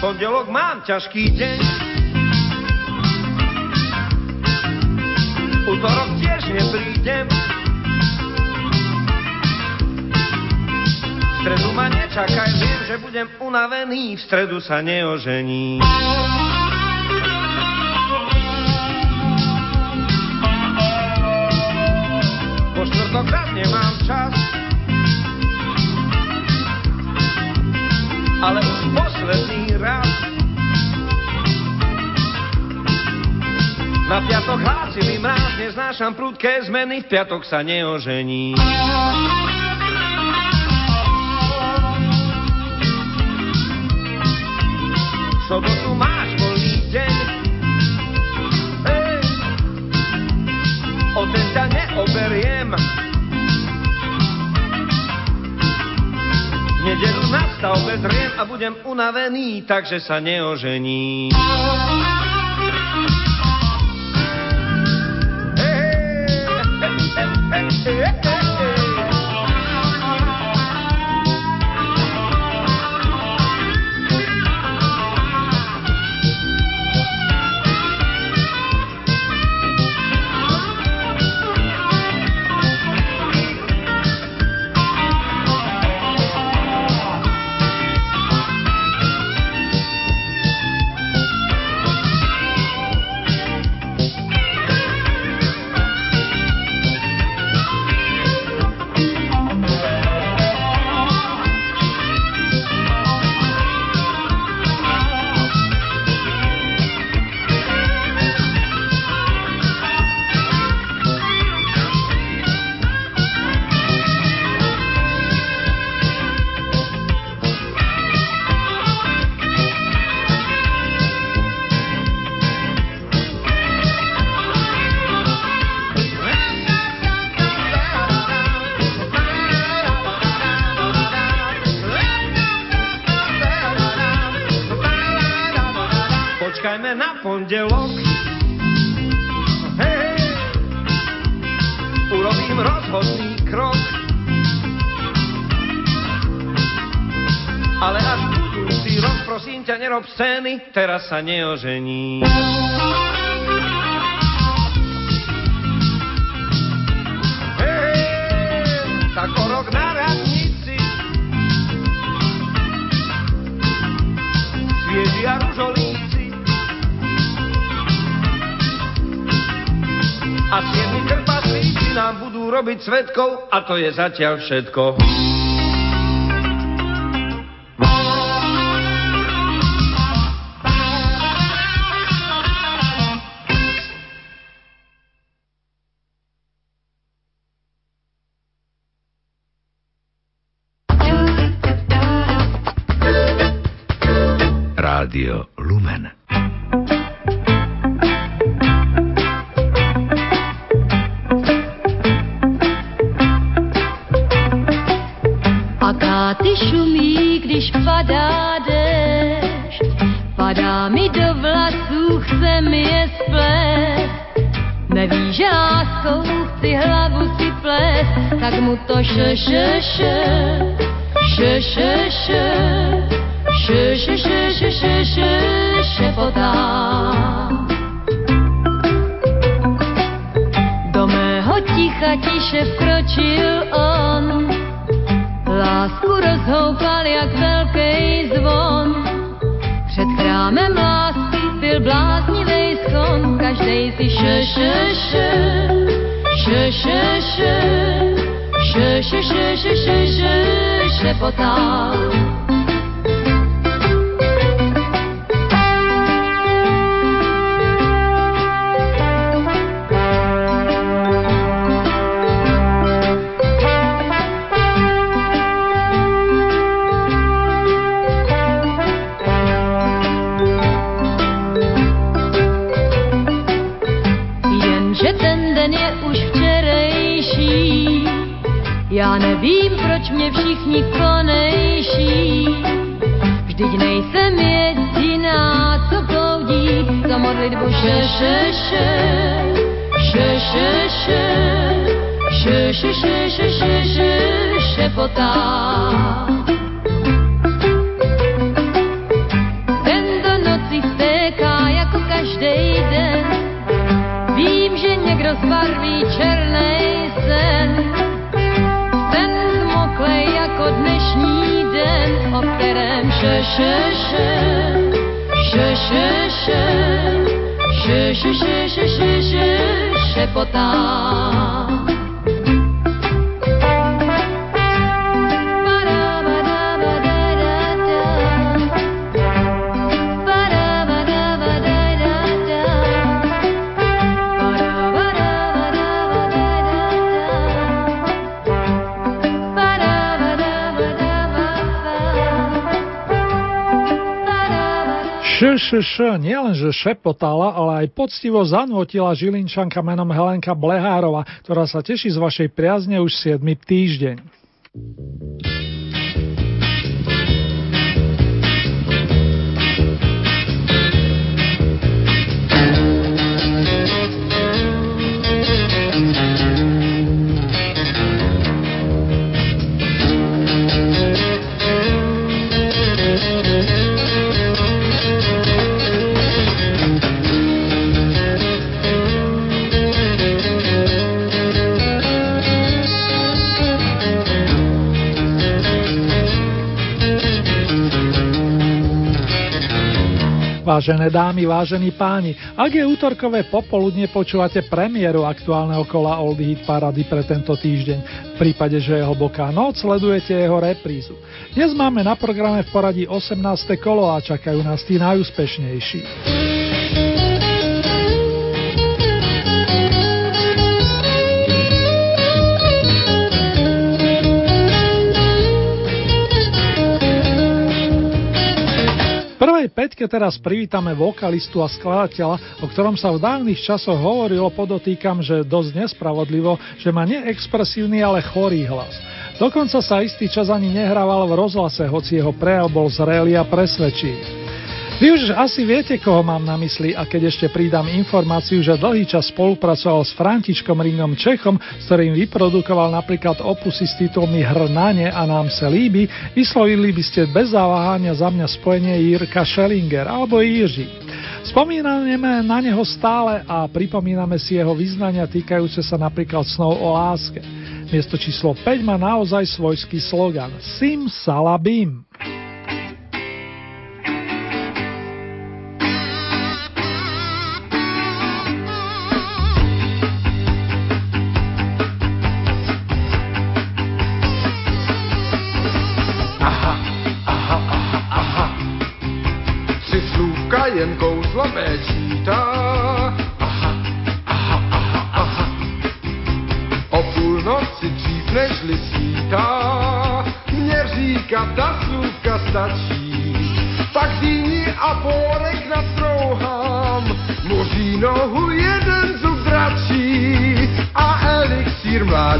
Pondelok 0.00 0.48
mám 0.48 0.80
ťažký 0.88 1.36
deň 1.36 1.60
Útorok 5.70 6.18
tiež 6.18 6.42
neprídem 6.50 7.28
stredu 11.40 11.72
ma 11.72 11.88
nečakaj, 11.88 12.52
viem, 12.60 12.80
že 12.84 12.94
budem 13.00 13.24
unavený, 13.40 14.12
v 14.12 14.20
stredu 14.20 14.60
sa 14.60 14.84
neožení. 14.84 15.80
Po 22.76 22.82
štvrtok 22.84 23.26
nemám 23.56 23.94
čas, 24.04 24.34
ale 28.44 28.60
už 28.60 28.80
posledný 28.92 29.80
raz. 29.80 30.08
Na 34.12 34.18
piatok 34.26 34.58
hlásili 34.60 35.22
mráz, 35.22 35.54
neznášam 35.56 36.12
prudké 36.18 36.66
zmeny, 36.68 37.00
v 37.00 37.06
piatok 37.08 37.46
sa 37.48 37.64
neožení. 37.64 38.58
Sobotu 45.50 45.90
máš 45.98 46.30
voľný 46.38 46.76
deň. 46.94 47.14
Hej, 48.86 49.22
o 51.18 51.22
ten 51.26 51.46
ťa 51.50 51.64
neoberiem. 51.74 52.68
V 56.70 56.80
nedelu 56.86 57.24
na 57.34 57.42
stavbe 57.58 57.98
zriem 57.98 58.30
a 58.38 58.46
budem 58.46 58.78
unavený, 58.86 59.66
takže 59.66 59.98
sa 59.98 60.22
neožení. 60.22 61.34
Scény, 150.50 150.72
teraz 150.74 151.06
sa 151.06 151.22
neožení. 151.22 152.22
Hej, 157.60 157.98
tak 159.14 159.30
o 159.30 159.44
rok 159.46 159.66
na 159.70 159.86
radnici 159.94 160.74
svieži 164.90 165.22
a 165.26 165.34
ružolíci 165.38 166.24
a 170.50 170.56
siedmi 170.66 171.00
krpaslíci 171.06 171.86
nám 171.94 172.26
budú 172.26 172.50
robiť 172.50 172.78
svetkov 172.82 173.46
a 173.54 173.62
to 173.62 173.78
je 173.78 173.90
zatiaľ 173.94 174.42
všetko. 174.42 174.98
Rádio 195.20 195.44
Lumen. 195.58 196.10
A 205.80 205.92
káty 205.92 206.56
šumí, 206.56 207.38
když 207.44 207.70
padá 207.84 208.58
déšť. 208.64 209.92
Padá 210.36 210.88
mi 210.88 211.08
do 211.12 211.34
vlasů, 211.34 212.20
chce 212.20 212.60
mi 212.60 212.80
je 212.80 213.10
splést. 213.20 214.10
Neví, 214.88 215.32
že 215.32 215.44
láskou 215.44 216.24
chci 216.56 216.74
hlavu 216.74 217.28
si 217.36 217.52
plést, 217.60 218.40
tak 218.40 218.60
mu 218.60 218.76
to 218.88 219.04
še, 219.04 219.36
še, 219.36 219.80
še, 219.84 220.16
še, 221.36 221.52
še, 221.60 221.92
še, 222.08 222.44
še, 223.68 223.96
še, 223.96 224.16
še, 224.16 224.39
šepotá. 226.30 226.52
Do 230.92 231.06
mého 231.06 231.54
ticha 231.74 232.16
tiše 232.22 232.64
vkročil 232.64 233.50
on, 233.74 234.46
Lásku 235.46 236.08
rozhoupal 236.08 237.06
jak 237.06 237.32
velký 237.34 238.30
zvon. 238.34 239.04
Před 239.86 240.08
chrámem 240.18 240.76
lásky 240.76 241.38
byl 241.60 241.80
bláznivý 241.80 242.78
schon, 242.90 243.38
každej 243.38 243.92
si 243.96 244.10
še, 244.10 244.42
še, 244.54 244.72
še, 244.94 245.30
še, 246.44 246.60
še, 246.72 247.02
še, 247.20 247.56
še, 248.72 249.02
še, 249.02 249.22
še, 249.22 249.56
še, 249.56 249.74
še, 249.76 250.06
še, 250.06 250.34
šepotal. 251.00 251.90
Jenže 252.00 252.39
nejvýkonejší. 280.80 282.48
Vždyť 283.46 283.72
nejsem 283.78 284.32
jediná, 284.38 285.78
co 285.90 286.02
proudí 286.06 286.86
za 287.08 287.18
modlitbu 287.18 287.66
še, 287.68 287.96
še, 288.18 288.36
še. 288.52 288.88
Še, 290.10 290.28
še, 290.40 290.70
še. 290.88 291.24
Še, 292.40 292.72
še, 292.72 292.90
še, 292.94 293.14
še, 293.28 293.46
še, 293.52 293.74
še, 293.84 294.12
šepotá. 294.74 295.32
šepotá. 320.30 321.59
ŠŠ 345.58 346.20
nielenže 346.22 346.70
šepotala, 346.70 347.54
ale 347.56 347.72
aj 347.86 347.86
poctivo 347.96 348.44
zanvotila 348.46 349.10
žilinčanka 349.16 349.82
menom 349.82 350.10
Helenka 350.10 350.54
Blehárova, 350.54 351.26
ktorá 351.42 351.66
sa 351.66 351.82
teší 351.82 352.14
z 352.14 352.18
vašej 352.18 352.48
priazne 352.54 353.02
už 353.02 353.10
7. 353.18 353.42
týždeň. 353.42 354.16
Vážené 390.70 391.10
dámy, 391.10 391.50
vážení 391.50 391.90
páni, 391.90 392.38
ak 392.54 392.70
je 392.70 392.86
útorkové 392.86 393.42
popoludne, 393.50 394.06
počúvate 394.06 394.62
premiéru 394.70 395.26
aktuálneho 395.26 395.82
kola 395.82 396.22
Old 396.22 396.38
Hit 396.38 396.62
Parady 396.62 397.02
pre 397.10 397.26
tento 397.26 397.58
týždeň. 397.58 397.98
V 398.06 398.34
prípade, 398.38 398.78
že 398.78 398.94
je 398.94 399.02
hlboká 399.02 399.50
noc, 399.50 399.82
sledujete 399.82 400.30
jeho 400.30 400.62
reprízu. 400.62 401.18
Dnes 401.58 401.74
máme 401.74 402.06
na 402.06 402.14
programe 402.14 402.62
v 402.62 402.70
poradí 402.70 403.02
18. 403.02 403.34
kolo 403.82 404.14
a 404.14 404.22
čakajú 404.22 404.62
nás 404.62 404.86
tí 404.86 404.94
najúspešnejší. 404.94 406.06
Prvej 419.70 419.86
peťke 419.86 420.04
teraz 420.10 420.34
privítame 420.36 420.90
vokalistu 420.98 421.62
a 421.62 421.70
skladateľa, 421.70 422.60
o 422.60 422.66
ktorom 422.66 422.98
sa 422.98 423.14
v 423.14 423.22
dávnych 423.22 423.62
časoch 423.62 423.96
hovorilo, 423.96 424.50
podotýkam, 424.50 425.22
že 425.22 425.46
dosť 425.46 425.86
nespravodlivo, 425.86 426.58
že 426.82 426.90
má 426.90 427.06
neexpresívny, 427.06 428.02
ale 428.02 428.18
chorý 428.20 428.66
hlas. 428.66 428.92
Dokonca 429.38 429.80
sa 429.80 430.02
istý 430.02 430.28
čas 430.28 430.50
ani 430.50 430.74
nehrával 430.74 431.24
v 431.30 431.38
rozhlase, 431.38 431.86
hoci 431.86 432.18
jeho 432.18 432.34
prejav 432.34 432.68
bol 432.68 432.90
zrelý 432.90 433.38
a 433.38 433.46
presvedčivý. 433.46 434.39
Vy 435.00 435.16
už 435.16 435.32
asi 435.32 435.64
viete, 435.64 435.96
koho 435.96 436.20
mám 436.20 436.44
na 436.44 436.60
mysli 436.60 436.92
a 436.92 437.08
keď 437.08 437.32
ešte 437.32 437.48
pridám 437.48 437.88
informáciu, 437.88 438.60
že 438.60 438.76
dlhý 438.76 439.08
čas 439.08 439.32
spolupracoval 439.32 440.04
s 440.04 440.12
Františkom 440.12 440.76
Ringom 440.76 441.16
Čechom, 441.16 441.56
s 441.56 441.88
ktorým 441.88 442.12
vyprodukoval 442.12 442.92
napríklad 442.92 443.40
opusy 443.40 443.88
s 443.88 443.96
titulmi 443.96 444.44
Hrnanie 444.44 445.08
a 445.08 445.24
nám 445.24 445.48
sa 445.48 445.72
líbi, 445.72 446.04
vyslovili 446.36 446.92
by 446.92 447.00
ste 447.00 447.24
bez 447.32 447.56
zaváhania 447.56 448.12
za 448.12 448.28
mňa 448.28 448.44
spojenie 448.60 448.92
Jirka 449.00 449.40
Schellinger 449.40 450.04
alebo 450.04 450.44
Jiří. 450.44 450.84
Spomíname 451.48 452.44
na 452.44 452.60
neho 452.60 452.84
stále 452.84 453.40
a 453.48 453.64
pripomíname 453.72 454.36
si 454.36 454.60
jeho 454.60 454.76
vyznania 454.76 455.24
týkajúce 455.24 455.80
sa 455.80 455.96
napríklad 455.96 456.44
snov 456.44 456.76
o 456.76 456.92
láske. 456.92 457.40
Miesto 457.88 458.20
číslo 458.20 458.52
5 458.52 458.84
má 458.84 459.00
naozaj 459.00 459.48
svojský 459.48 459.96
slogan 459.96 460.52
Sim 460.60 461.08
Salabim. 461.08 462.04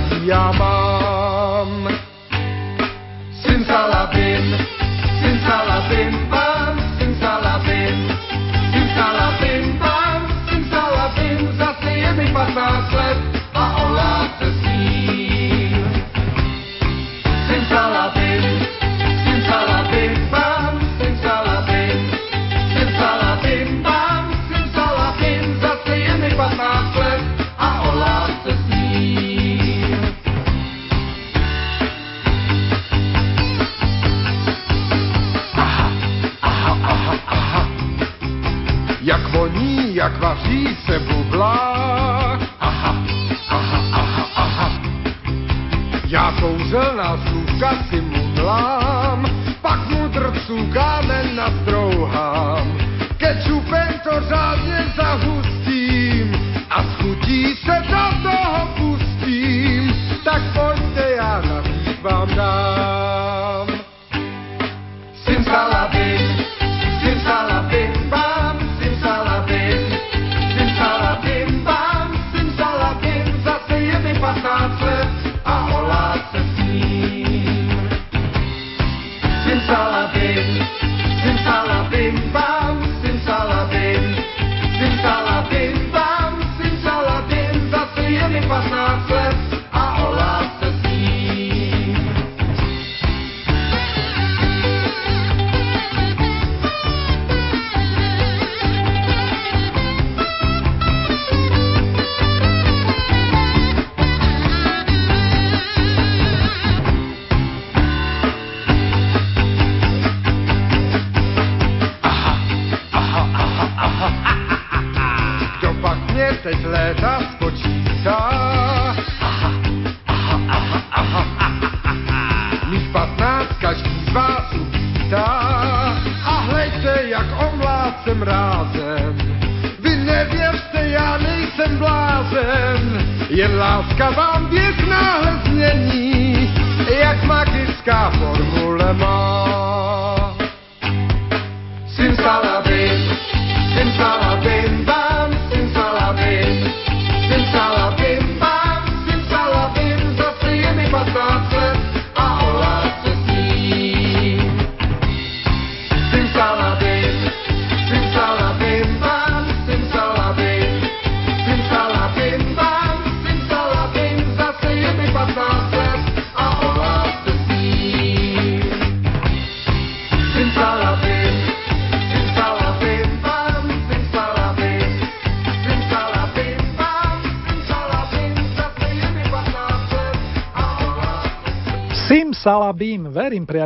Mládí 0.09 0.80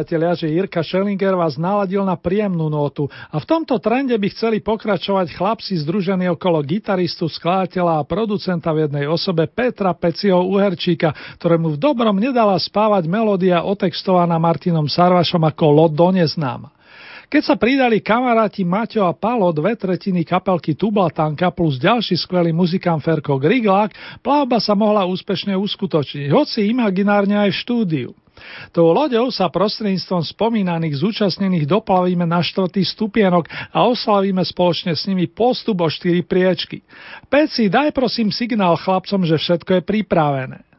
priatelia, 0.04 0.36
že 0.36 0.52
Jirka 0.52 0.84
Schellinger 0.84 1.32
vás 1.32 1.56
naladil 1.56 2.04
na 2.04 2.12
príjemnú 2.12 2.68
notu 2.68 3.08
a 3.08 3.40
v 3.40 3.48
tomto 3.48 3.80
trende 3.80 4.12
by 4.12 4.28
chceli 4.36 4.60
pokračovať 4.60 5.32
chlapci 5.32 5.80
združení 5.80 6.28
okolo 6.28 6.60
gitaristu, 6.60 7.24
skladateľa 7.24 8.04
a 8.04 8.06
producenta 8.06 8.68
v 8.76 8.84
jednej 8.84 9.08
osobe 9.08 9.48
Petra 9.48 9.96
Peciho 9.96 10.44
Uherčíka, 10.44 11.16
ktorému 11.40 11.72
v 11.72 11.80
dobrom 11.80 12.20
nedala 12.20 12.60
spávať 12.60 13.08
melódia 13.08 13.64
otextovaná 13.64 14.36
Martinom 14.36 14.84
Sarvašom 14.84 15.40
ako 15.40 15.64
Lod 15.72 15.96
do 15.96 16.12
neznáma. 16.12 16.68
Keď 17.32 17.40
sa 17.40 17.56
pridali 17.56 18.04
kamaráti 18.04 18.60
Maťo 18.60 19.08
a 19.08 19.16
Palo, 19.16 19.48
dve 19.56 19.72
tretiny 19.72 20.20
kapelky 20.28 20.76
Tublatanka 20.76 21.48
plus 21.48 21.80
ďalší 21.80 22.20
skvelý 22.20 22.52
muzikant 22.52 23.00
Ferko 23.00 23.40
Griglák, 23.40 24.20
plavba 24.20 24.60
sa 24.60 24.76
mohla 24.76 25.08
úspešne 25.08 25.56
uskutočniť, 25.56 26.28
hoci 26.28 26.68
imaginárne 26.68 27.40
aj 27.40 27.56
v 27.56 27.60
štúdiu. 27.64 28.10
Tou 28.74 28.90
loďou 28.90 29.30
sa 29.30 29.46
prostredníctvom 29.46 30.26
spomínaných 30.34 30.98
zúčastnených 30.98 31.70
doplavíme 31.70 32.26
na 32.26 32.42
štvrtý 32.42 32.82
stupienok 32.82 33.46
a 33.70 33.86
oslavíme 33.86 34.42
spoločne 34.42 34.98
s 34.98 35.06
nimi 35.06 35.30
postup 35.30 35.80
o 35.80 35.88
štyri 35.88 36.26
priečky. 36.26 36.82
Peci, 37.30 37.70
daj 37.70 37.94
prosím 37.94 38.34
signál 38.34 38.74
chlapcom, 38.74 39.22
že 39.22 39.38
všetko 39.38 39.70
je 39.78 39.82
pripravené. 39.86 40.73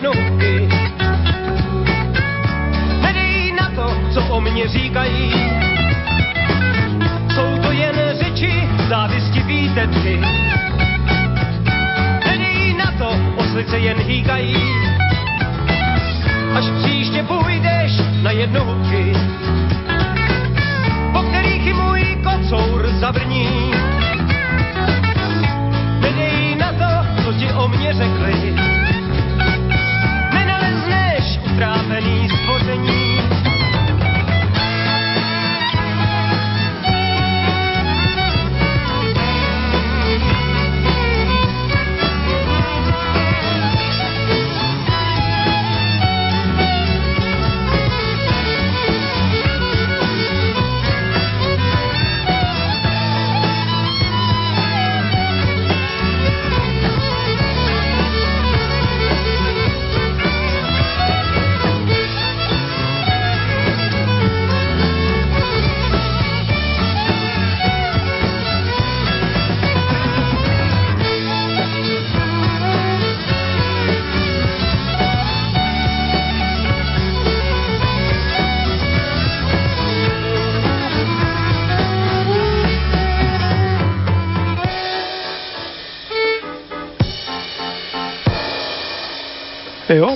Jednotky. 0.00 0.68
Nedej 3.02 3.52
na 3.52 3.70
to, 3.76 3.86
co 4.14 4.20
o 4.20 4.40
mně 4.40 4.68
říkají. 4.68 5.32
Jsou 7.34 7.58
to 7.62 7.72
jen 7.72 7.96
řeči, 8.12 8.68
závisti 8.88 9.42
výtetky. 9.42 10.20
Nedej 12.26 12.74
na 12.74 12.92
to, 12.98 13.10
oslice 13.36 13.78
jen 13.78 13.98
hýkají. 13.98 14.56
Až 16.54 16.64
příště 16.82 17.22
půjdeš 17.22 17.92
na 18.22 18.30
jednotky, 18.30 19.12
po 21.12 21.22
kterých 21.22 21.66
i 21.66 21.72
můj 21.72 22.18
kocour 22.24 22.88
zavrní. 23.00 23.59
ztracených 32.00 32.32
stvoření 32.32 32.99
Jo. 89.90 90.14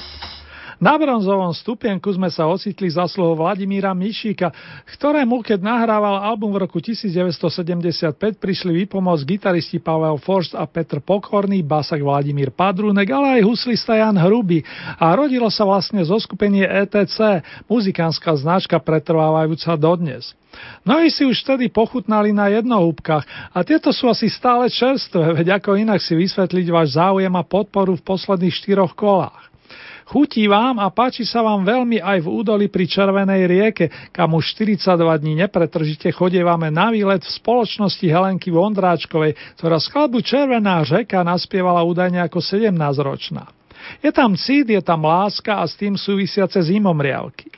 Na 0.78 0.94
bronzovom 0.98 1.54
stupienku 1.54 2.10
sme 2.14 2.30
sa 2.30 2.50
ocitli 2.50 2.90
za 2.90 3.06
slovo 3.06 3.42
Vladimíra 3.42 3.94
Mišíka, 3.94 4.50
ktorému, 4.94 5.42
keď 5.42 5.62
nahrával 5.62 6.22
album 6.22 6.54
v 6.54 6.66
roku 6.66 6.82
1975, 6.82 8.14
prišli 8.38 8.84
výpomoc 8.84 9.22
gitaristi 9.22 9.78
Pavel 9.78 10.18
Forst 10.18 10.54
a 10.54 10.66
Petr 10.66 10.98
Pokorný, 10.98 11.62
basak 11.62 12.02
Vladimír 12.02 12.50
Padrúnek, 12.54 13.06
ale 13.10 13.40
aj 13.40 13.48
huslista 13.48 13.98
Jan 13.98 14.18
Hruby. 14.18 14.66
A 14.98 15.14
rodilo 15.14 15.46
sa 15.50 15.62
vlastne 15.66 16.02
zo 16.02 16.18
skupenie 16.18 16.66
ETC, 16.66 17.42
muzikánska 17.70 18.34
značka 18.34 18.78
pretrvávajúca 18.78 19.78
dodnes. 19.78 20.34
Mnohí 20.86 21.10
si 21.10 21.26
už 21.26 21.42
vtedy 21.42 21.66
pochutnali 21.70 22.30
na 22.30 22.46
jednohúbkach 22.50 23.26
a 23.50 23.58
tieto 23.66 23.90
sú 23.90 24.06
asi 24.06 24.30
stále 24.30 24.70
čerstvé, 24.70 25.34
veď 25.42 25.58
ako 25.58 25.80
inak 25.80 25.98
si 25.98 26.14
vysvetliť 26.14 26.66
váš 26.70 26.94
záujem 26.94 27.32
a 27.34 27.42
podporu 27.42 27.98
v 27.98 28.06
posledných 28.06 28.54
štyroch 28.54 28.94
kolách. 28.94 29.53
Chutí 30.04 30.44
vám 30.44 30.76
a 30.76 30.92
páči 30.92 31.24
sa 31.24 31.40
vám 31.40 31.64
veľmi 31.64 31.96
aj 31.98 32.18
v 32.20 32.28
údoli 32.28 32.66
pri 32.68 32.84
Červenej 32.84 33.48
rieke, 33.48 33.86
kam 34.12 34.36
už 34.36 34.52
42 34.52 35.00
dní 35.00 35.34
nepretržite 35.40 36.12
chodievame 36.12 36.68
na 36.68 36.92
výlet 36.92 37.24
v 37.24 37.34
spoločnosti 37.40 38.04
Helenky 38.04 38.52
Vondráčkovej, 38.52 39.32
ktorá 39.56 39.80
skladbu 39.80 40.20
Červená 40.20 40.84
řeka 40.84 41.24
naspievala 41.24 41.80
údajne 41.88 42.20
ako 42.20 42.44
17-ročná. 42.44 43.48
Je 44.00 44.12
tam 44.12 44.36
cít, 44.36 44.68
je 44.68 44.80
tam 44.84 45.04
láska 45.04 45.60
a 45.60 45.64
s 45.64 45.76
tým 45.76 45.96
súvisiace 45.96 46.60
zimomriavky. 46.60 47.48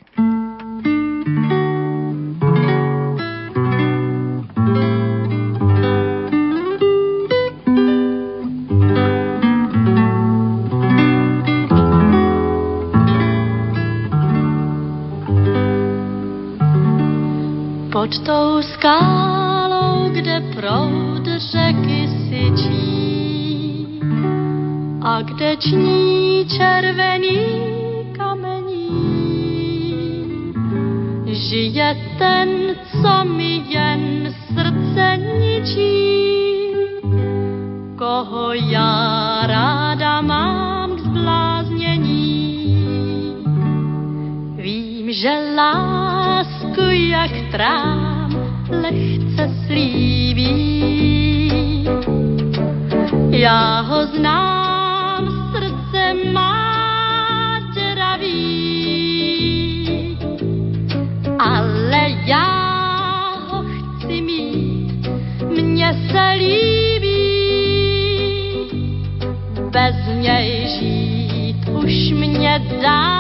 Pod 17.97 18.13
tou 18.29 18.61
skálou, 18.63 20.13
kde 20.13 20.41
proud 20.55 21.25
řeky 21.25 22.09
syčí. 22.29 24.01
A 25.03 25.23
kde 25.23 25.57
ční 25.57 26.47
červený 26.57 27.41
kamení, 28.13 28.93
žije 31.25 31.97
ten, 32.19 32.49
co 33.03 33.25
mi 33.25 33.65
jen 33.69 34.35
srdce 34.53 35.17
ničí, 35.17 36.73
koho 37.99 38.53
já 38.53 39.41
ráda 39.47 40.21
mám 40.21 40.97
k 40.97 41.01
zbláznění. 41.01 42.77
Ví 44.57 45.15
že 45.15 45.55
lásku 45.57 45.86
jak 47.27 47.51
trám 47.51 48.31
lehce 48.71 49.51
slíbí. 49.67 50.47
Já 53.31 53.81
ho 53.81 54.07
znám, 54.07 55.53
srdce 55.55 56.15
má 56.33 57.61
děravý, 57.75 58.39
ale 61.39 62.11
já 62.27 63.35
ho 63.51 63.63
chci 63.63 64.21
mít, 64.21 65.09
mně 65.63 66.09
se 66.11 66.31
líbí, 66.39 67.27
bez 69.71 69.97
něj 70.15 70.67
žít 70.79 71.69
už 71.69 72.11
mě 72.11 72.63
dál 72.83 73.16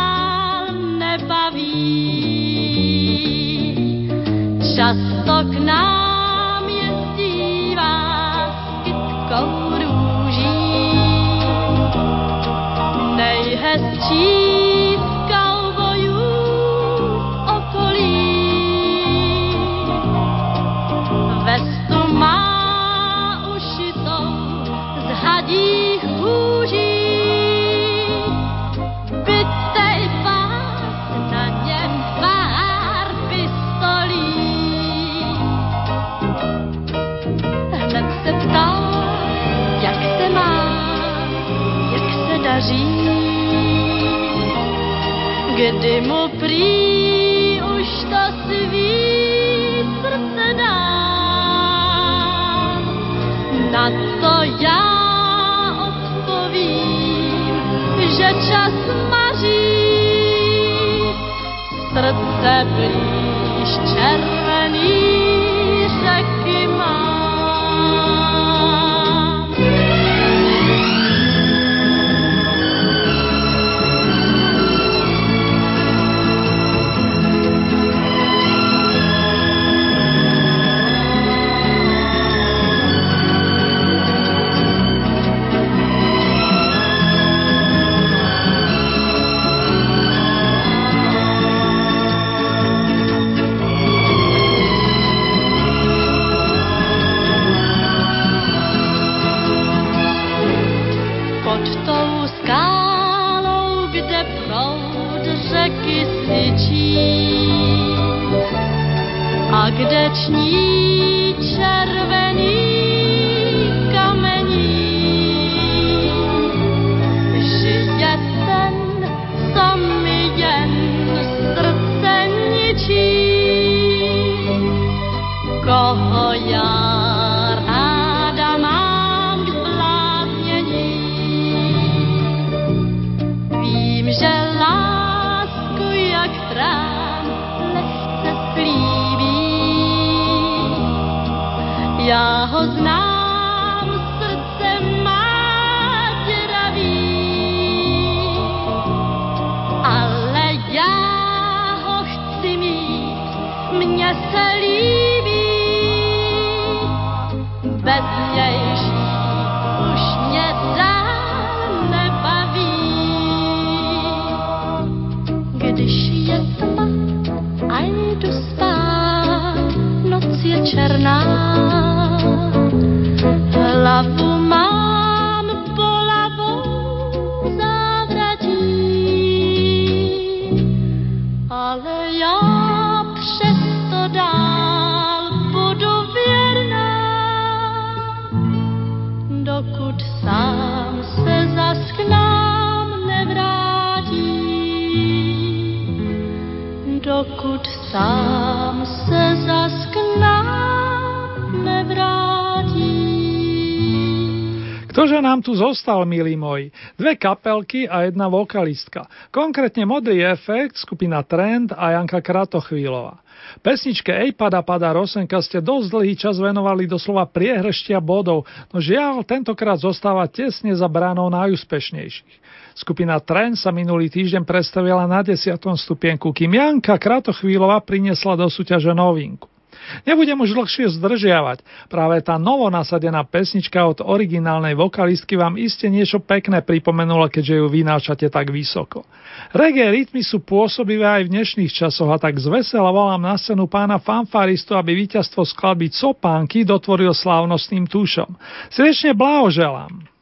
Kdy 45.56 46.04
mu 46.04 46.28
prý 46.36 47.56
už 47.64 47.88
to 48.12 48.22
svý 48.44 48.92
srdce 50.04 50.46
dám. 50.52 50.76
Na 53.72 53.88
to 54.20 54.34
já 54.60 54.84
odpovím, 55.88 57.56
že 58.16 58.28
čas 58.52 58.76
maří. 59.08 59.96
Srdce 61.88 62.52
blíž 62.76 63.05
zostal, 205.66 206.06
milí 206.06 206.38
moji? 206.38 206.70
Dve 206.94 207.18
kapelky 207.18 207.90
a 207.90 208.06
jedna 208.06 208.30
vokalistka. 208.30 209.10
Konkrétne 209.34 209.82
Modrý 209.82 210.22
efekt, 210.22 210.78
skupina 210.78 211.26
Trend 211.26 211.74
a 211.74 211.98
Janka 211.98 212.22
Kratochvílová. 212.22 213.18
Pesničke 213.62 214.14
Ej 214.14 214.34
pada 214.38 214.62
pada 214.62 214.94
Rosenka 214.94 215.42
ste 215.42 215.58
dosť 215.58 215.86
dlhý 215.90 216.14
čas 216.14 216.38
venovali 216.38 216.86
doslova 216.86 217.26
priehrštia 217.26 217.98
bodov, 217.98 218.46
no 218.70 218.78
žiaľ 218.78 219.26
tentokrát 219.26 219.78
zostáva 219.78 220.26
tesne 220.30 220.72
za 220.74 220.86
bránou 220.86 221.26
najúspešnejších. 221.30 222.46
Skupina 222.76 223.16
Trend 223.18 223.56
sa 223.56 223.72
minulý 223.72 224.12
týždeň 224.12 224.44
predstavila 224.44 225.08
na 225.08 225.24
10. 225.24 225.56
stupienku, 225.58 226.28
kým 226.30 226.54
Janka 226.54 227.00
Kratochvílová 227.00 227.80
priniesla 227.82 228.36
do 228.36 228.46
súťaže 228.52 228.92
novinku. 228.92 229.55
Nebudem 230.02 230.38
už 230.40 230.56
dlhšie 230.56 230.92
zdržiavať. 230.98 231.62
Práve 231.86 232.18
tá 232.22 232.36
novo 232.36 232.66
nasadená 232.72 233.22
pesnička 233.22 233.82
od 233.86 234.02
originálnej 234.02 234.74
vokalistky 234.74 235.38
vám 235.38 235.54
iste 235.60 235.86
niečo 235.86 236.18
pekné 236.18 236.62
pripomenula, 236.62 237.30
keďže 237.30 237.54
ju 237.60 237.66
vynášate 237.70 238.26
tak 238.30 238.50
vysoko. 238.50 239.06
Reggae 239.52 239.92
rytmy 239.92 240.24
sú 240.24 240.42
pôsobivé 240.42 241.04
aj 241.04 241.22
v 241.28 241.32
dnešných 241.38 241.72
časoch 241.72 242.08
a 242.10 242.18
tak 242.18 242.40
zvesela 242.40 242.88
volám 242.90 243.20
na 243.20 243.36
scénu 243.36 243.68
pána 243.68 244.00
fanfaristu, 244.00 244.74
aby 244.74 244.96
víťazstvo 245.06 245.44
skladby 245.44 245.92
Copánky 245.92 246.64
dotvoril 246.64 247.12
slávnostným 247.14 247.86
tušom. 247.86 248.32
Srdečne 248.72 249.14
blahoželám. 249.14 250.15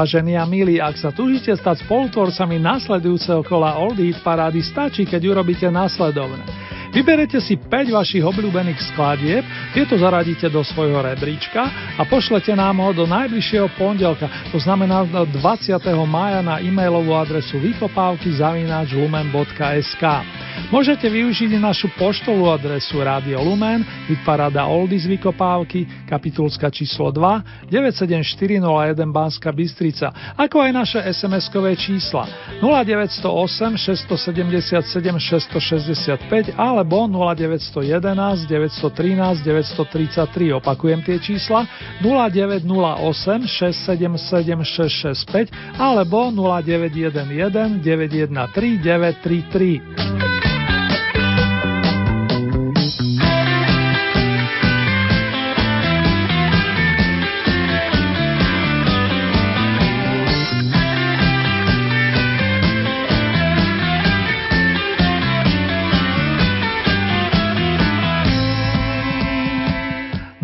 Vážení 0.00 0.32
a 0.32 0.48
milí, 0.48 0.80
ak 0.80 0.96
sa 0.96 1.12
túžite 1.12 1.52
stať 1.52 1.84
spolutvorcami 1.84 2.56
nasledujúceho 2.56 3.44
kola 3.44 3.76
Old 3.76 4.00
Hit 4.00 4.24
parády, 4.24 4.64
stačí, 4.64 5.04
keď 5.04 5.28
urobíte 5.28 5.68
následovné. 5.68 6.40
Vyberete 6.88 7.36
si 7.36 7.60
5 7.60 7.92
vašich 7.92 8.24
obľúbených 8.24 8.80
skladieb, 8.80 9.44
tieto 9.76 10.00
zaradíte 10.00 10.48
do 10.48 10.64
svojho 10.64 11.04
rebríčka 11.04 11.68
a 12.00 12.02
pošlete 12.08 12.56
nám 12.56 12.80
ho 12.80 12.96
do 12.96 13.04
najbližšieho 13.04 13.76
pondelka, 13.76 14.24
to 14.48 14.56
znamená 14.56 15.04
20. 15.04 15.36
mája 16.08 16.40
na 16.40 16.64
e-mailovú 16.64 17.12
adresu 17.12 17.60
vykopávky.lumen.sk. 17.60 20.04
Môžete 20.68 21.08
využiť 21.08 21.56
našu 21.56 21.88
poštovú 21.96 22.52
adresu 22.52 23.00
Radio 23.00 23.40
Lumen, 23.40 23.80
Hitparada 24.04 24.68
Oldies 24.68 25.08
Vykopávky, 25.08 26.04
kapitulska 26.04 26.68
číslo 26.68 27.08
2, 27.08 27.72
97401 27.72 29.08
Banska 29.08 29.48
Bystrica, 29.56 30.12
ako 30.36 30.60
aj 30.60 30.70
naše 30.76 31.00
SMS-kové 31.00 31.72
čísla 31.80 32.28
0908 32.60 33.80
677 33.80 35.16
665 36.28 36.52
alebo 36.60 37.08
0911 37.08 38.44
913 38.44 39.40
933. 39.40 40.60
Opakujem 40.60 41.00
tie 41.00 41.16
čísla 41.16 41.64
0908 42.04 43.48
677 43.48 44.28
665 45.24 45.80
alebo 45.80 46.28
0911 46.28 47.80
913 47.80 48.20
933. 48.84 50.49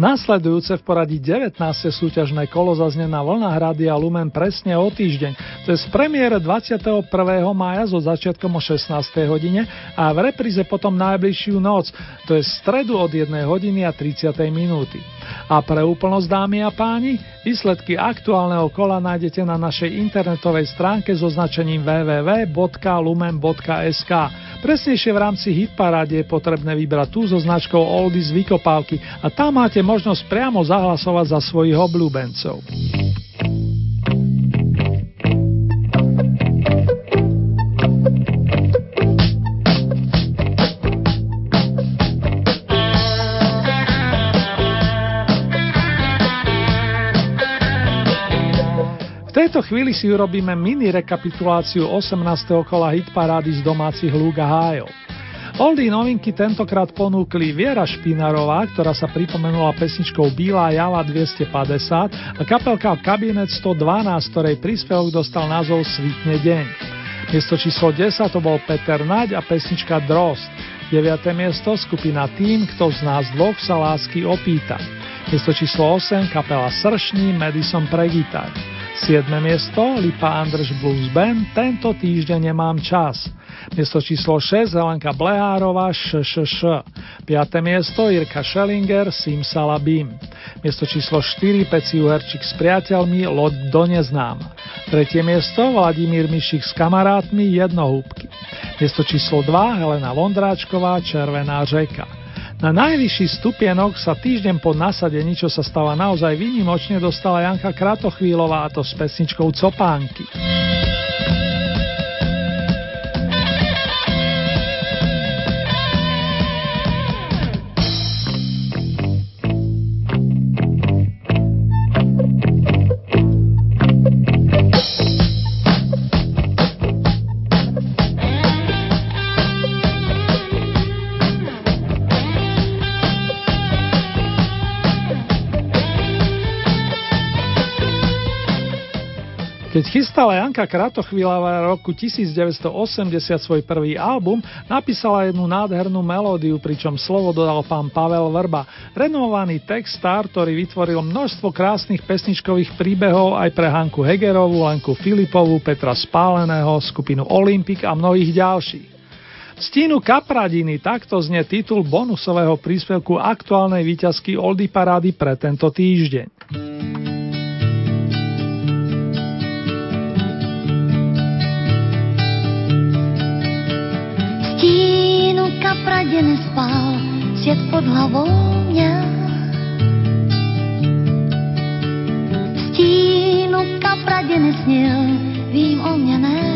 Nasledujúce 0.07 0.79
v 0.79 0.87
poradí 0.87 1.19
19. 1.19 1.59
súťažné 1.91 2.47
kolo 2.47 2.79
zazne 2.79 3.11
na 3.11 3.27
vlnách 3.27 3.59
Rádia 3.59 3.91
Lumen 3.99 4.31
presne 4.31 4.79
o 4.79 4.87
týždeň. 4.87 5.35
To 5.67 5.75
je 5.75 5.83
z 5.83 5.87
premiére 5.91 6.39
21. 6.39 7.11
mája 7.51 7.91
so 7.91 7.99
začiatkom 7.99 8.55
o 8.55 8.63
16. 8.63 8.87
hodine 9.27 9.67
a 9.99 10.15
v 10.15 10.31
repríze 10.31 10.63
potom 10.63 10.95
najbližšiu 10.95 11.59
noc, 11.59 11.91
to 12.31 12.39
je 12.39 12.47
stredu 12.47 12.95
od 12.95 13.11
1 13.11 13.27
hodiny 13.51 13.83
a 13.83 13.91
30. 13.91 14.31
minúty. 14.47 15.03
A 15.51 15.59
pre 15.59 15.83
úplnosť 15.83 16.31
dámy 16.31 16.63
a 16.63 16.71
páni, 16.71 17.19
výsledky 17.43 17.99
aktuálneho 17.99 18.71
kola 18.71 19.03
nájdete 19.03 19.43
na 19.43 19.59
našej 19.59 19.91
internetovej 19.91 20.71
stránke 20.71 21.11
so 21.19 21.27
značením 21.27 21.83
www.lumen.sk. 21.83 22.55
Presnejšie 24.63 25.11
v 25.13 25.19
rámci 25.19 25.51
hitparáde 25.51 26.23
je 26.23 26.27
potrebné 26.31 26.79
vybrať 26.79 27.11
tú 27.11 27.27
so 27.27 27.39
značkou 27.43 27.79
Oldies 27.79 28.31
Vykopávky 28.31 29.03
a 29.19 29.27
tam 29.31 29.59
máte 29.59 29.83
možnosť 29.83 29.96
priamo 30.29 30.61
zahlasovať 30.61 31.27
za 31.33 31.41
svojich 31.41 31.77
obľúbencov. 31.77 32.61
tejto 49.57 49.73
chvíli 49.73 49.97
si 49.97 50.13
urobíme 50.13 50.53
mini 50.53 50.93
rekapituláciu 50.93 51.89
18. 51.89 52.21
kola 52.69 52.93
hitparády 52.93 53.57
z 53.57 53.65
domácich 53.65 54.13
lúk 54.13 54.37
a 54.37 54.45
hájov. 54.45 54.93
Oldy 55.57 55.89
novinky 55.89 56.37
tentokrát 56.37 56.93
ponúkli 56.93 57.49
Viera 57.57 57.89
Špinarová, 57.89 58.69
ktorá 58.77 58.93
sa 58.93 59.09
pripomenula 59.09 59.73
pesničkou 59.81 60.29
Bílá 60.37 60.69
java 60.77 61.01
250 61.01 62.37
a 62.37 62.43
kapelka 62.45 62.93
Kabinet 63.01 63.49
112, 63.49 64.37
ktorej 64.37 64.61
príspevok 64.61 65.09
dostal 65.09 65.49
názov 65.49 65.81
Svitne 65.89 66.37
deň. 66.45 66.65
Miesto 67.33 67.57
číslo 67.57 67.89
10 67.89 68.29
to 68.29 68.37
bol 68.37 68.61
Peter 68.69 69.01
Naď 69.01 69.33
a 69.33 69.41
pesnička 69.41 70.05
Drost. 70.05 70.45
9. 70.93 71.25
miesto 71.33 71.73
skupina 71.73 72.29
Tým, 72.37 72.69
kto 72.77 72.93
z 72.93 73.01
nás 73.01 73.25
dvoch 73.33 73.57
sa 73.57 73.81
lásky 73.81 74.29
opýta. 74.29 74.77
Miesto 75.33 75.57
číslo 75.57 75.97
8 75.97 76.37
kapela 76.37 76.69
Sršní 76.69 77.33
Madison 77.33 77.89
pre 77.89 78.13
gitar. 78.13 78.53
7. 79.09 79.25
miesto 79.41 79.81
Lipa 80.05 80.37
Andrž 80.37 80.77
Blues 80.85 81.09
Band 81.17 81.49
Tento 81.57 81.97
týždeň 81.97 82.53
nemám 82.53 82.77
čas. 82.85 83.25
Miesto 83.77 84.01
číslo 84.01 84.41
6 84.41 84.73
Helenka 84.73 85.13
Blehárova 85.13 85.91
ŠŠŠ. 85.93 86.87
5. 87.27 87.61
miesto 87.61 88.09
Irka 88.09 88.41
Schellinger 88.47 89.11
Simsalabim. 89.11 90.15
Miesto 90.63 90.87
číslo 90.87 91.19
4 91.19 91.67
Peci 91.67 91.99
Uherčík 91.99 92.41
s 92.41 92.55
priateľmi 92.55 93.27
Loď 93.27 93.55
do 93.75 93.83
neznáma. 93.85 94.55
3. 94.89 95.27
miesto 95.27 95.75
Vladimír 95.75 96.31
Mišik 96.31 96.63
s 96.63 96.71
kamarátmi 96.77 97.59
Jednohúbky. 97.59 98.31
Miesto 98.79 99.03
číslo 99.03 99.43
2 99.43 99.83
Helena 99.83 100.15
Vondráčková 100.15 101.03
Červená 101.03 101.65
řeka. 101.67 102.27
Na 102.57 102.73
najvyšší 102.73 103.37
stupienok 103.37 104.01
sa 104.01 104.17
týždeň 104.17 104.65
po 104.65 104.73
nasadení, 104.73 105.37
čo 105.37 105.53
sa 105.53 105.61
stáva 105.61 105.93
naozaj 105.93 106.41
výnimočne, 106.41 106.97
dostala 106.97 107.45
Janka 107.45 107.69
Kratochvílová 107.77 108.65
a 108.65 108.73
to 108.73 108.81
s 108.81 108.97
pesničkou 108.97 109.53
Copánky. 109.53 110.25
Keď 139.87 140.03
chystala 140.03 140.43
Janka 140.43 140.67
Kratochvíľava 140.67 141.71
roku 141.71 141.95
1980 141.95 142.67
svoj 143.39 143.63
prvý 143.63 143.95
album, 143.95 144.43
napísala 144.67 145.31
jednu 145.31 145.47
nádhernú 145.47 146.03
melódiu, 146.03 146.59
pričom 146.59 146.99
slovo 146.99 147.31
dodal 147.31 147.63
pán 147.63 147.87
Pavel 147.95 148.27
Vrba. 148.35 148.67
Renovovaný 148.99 149.63
textár, 149.63 150.27
ktorý 150.27 150.59
vytvoril 150.59 151.07
množstvo 151.07 151.55
krásnych 151.55 152.03
pesničkových 152.03 152.75
príbehov 152.75 153.39
aj 153.39 153.55
pre 153.55 153.71
Hanku 153.71 154.03
Hegerovú, 154.03 154.67
Lenku 154.67 154.99
Filipovú, 154.99 155.63
Petra 155.63 155.95
Spáleného, 155.95 156.83
skupinu 156.83 157.23
Olympik 157.23 157.87
a 157.87 157.95
mnohých 157.95 158.43
ďalších. 158.43 158.89
Stínu 159.71 160.03
Kapradiny 160.03 160.83
takto 160.83 161.15
znie 161.23 161.47
titul 161.47 161.87
bonusového 161.87 162.59
príspevku 162.59 163.23
aktuálnej 163.23 163.87
výťazky 163.87 164.35
Oldy 164.35 164.67
Parády 164.67 165.15
pre 165.15 165.39
tento 165.39 165.71
týždeň. 165.71 166.27
Kapradě 175.87 176.23
nespal, 176.23 177.01
svět 177.37 177.59
pod 177.71 177.85
hlavou 177.85 178.29
měl. 178.71 179.03
Stínu 182.57 183.59
kapradě 183.81 184.39
nesnil, 184.39 184.97
vím 185.53 185.81
o 185.81 185.97
mě 185.97 186.19
nežel. 186.19 186.56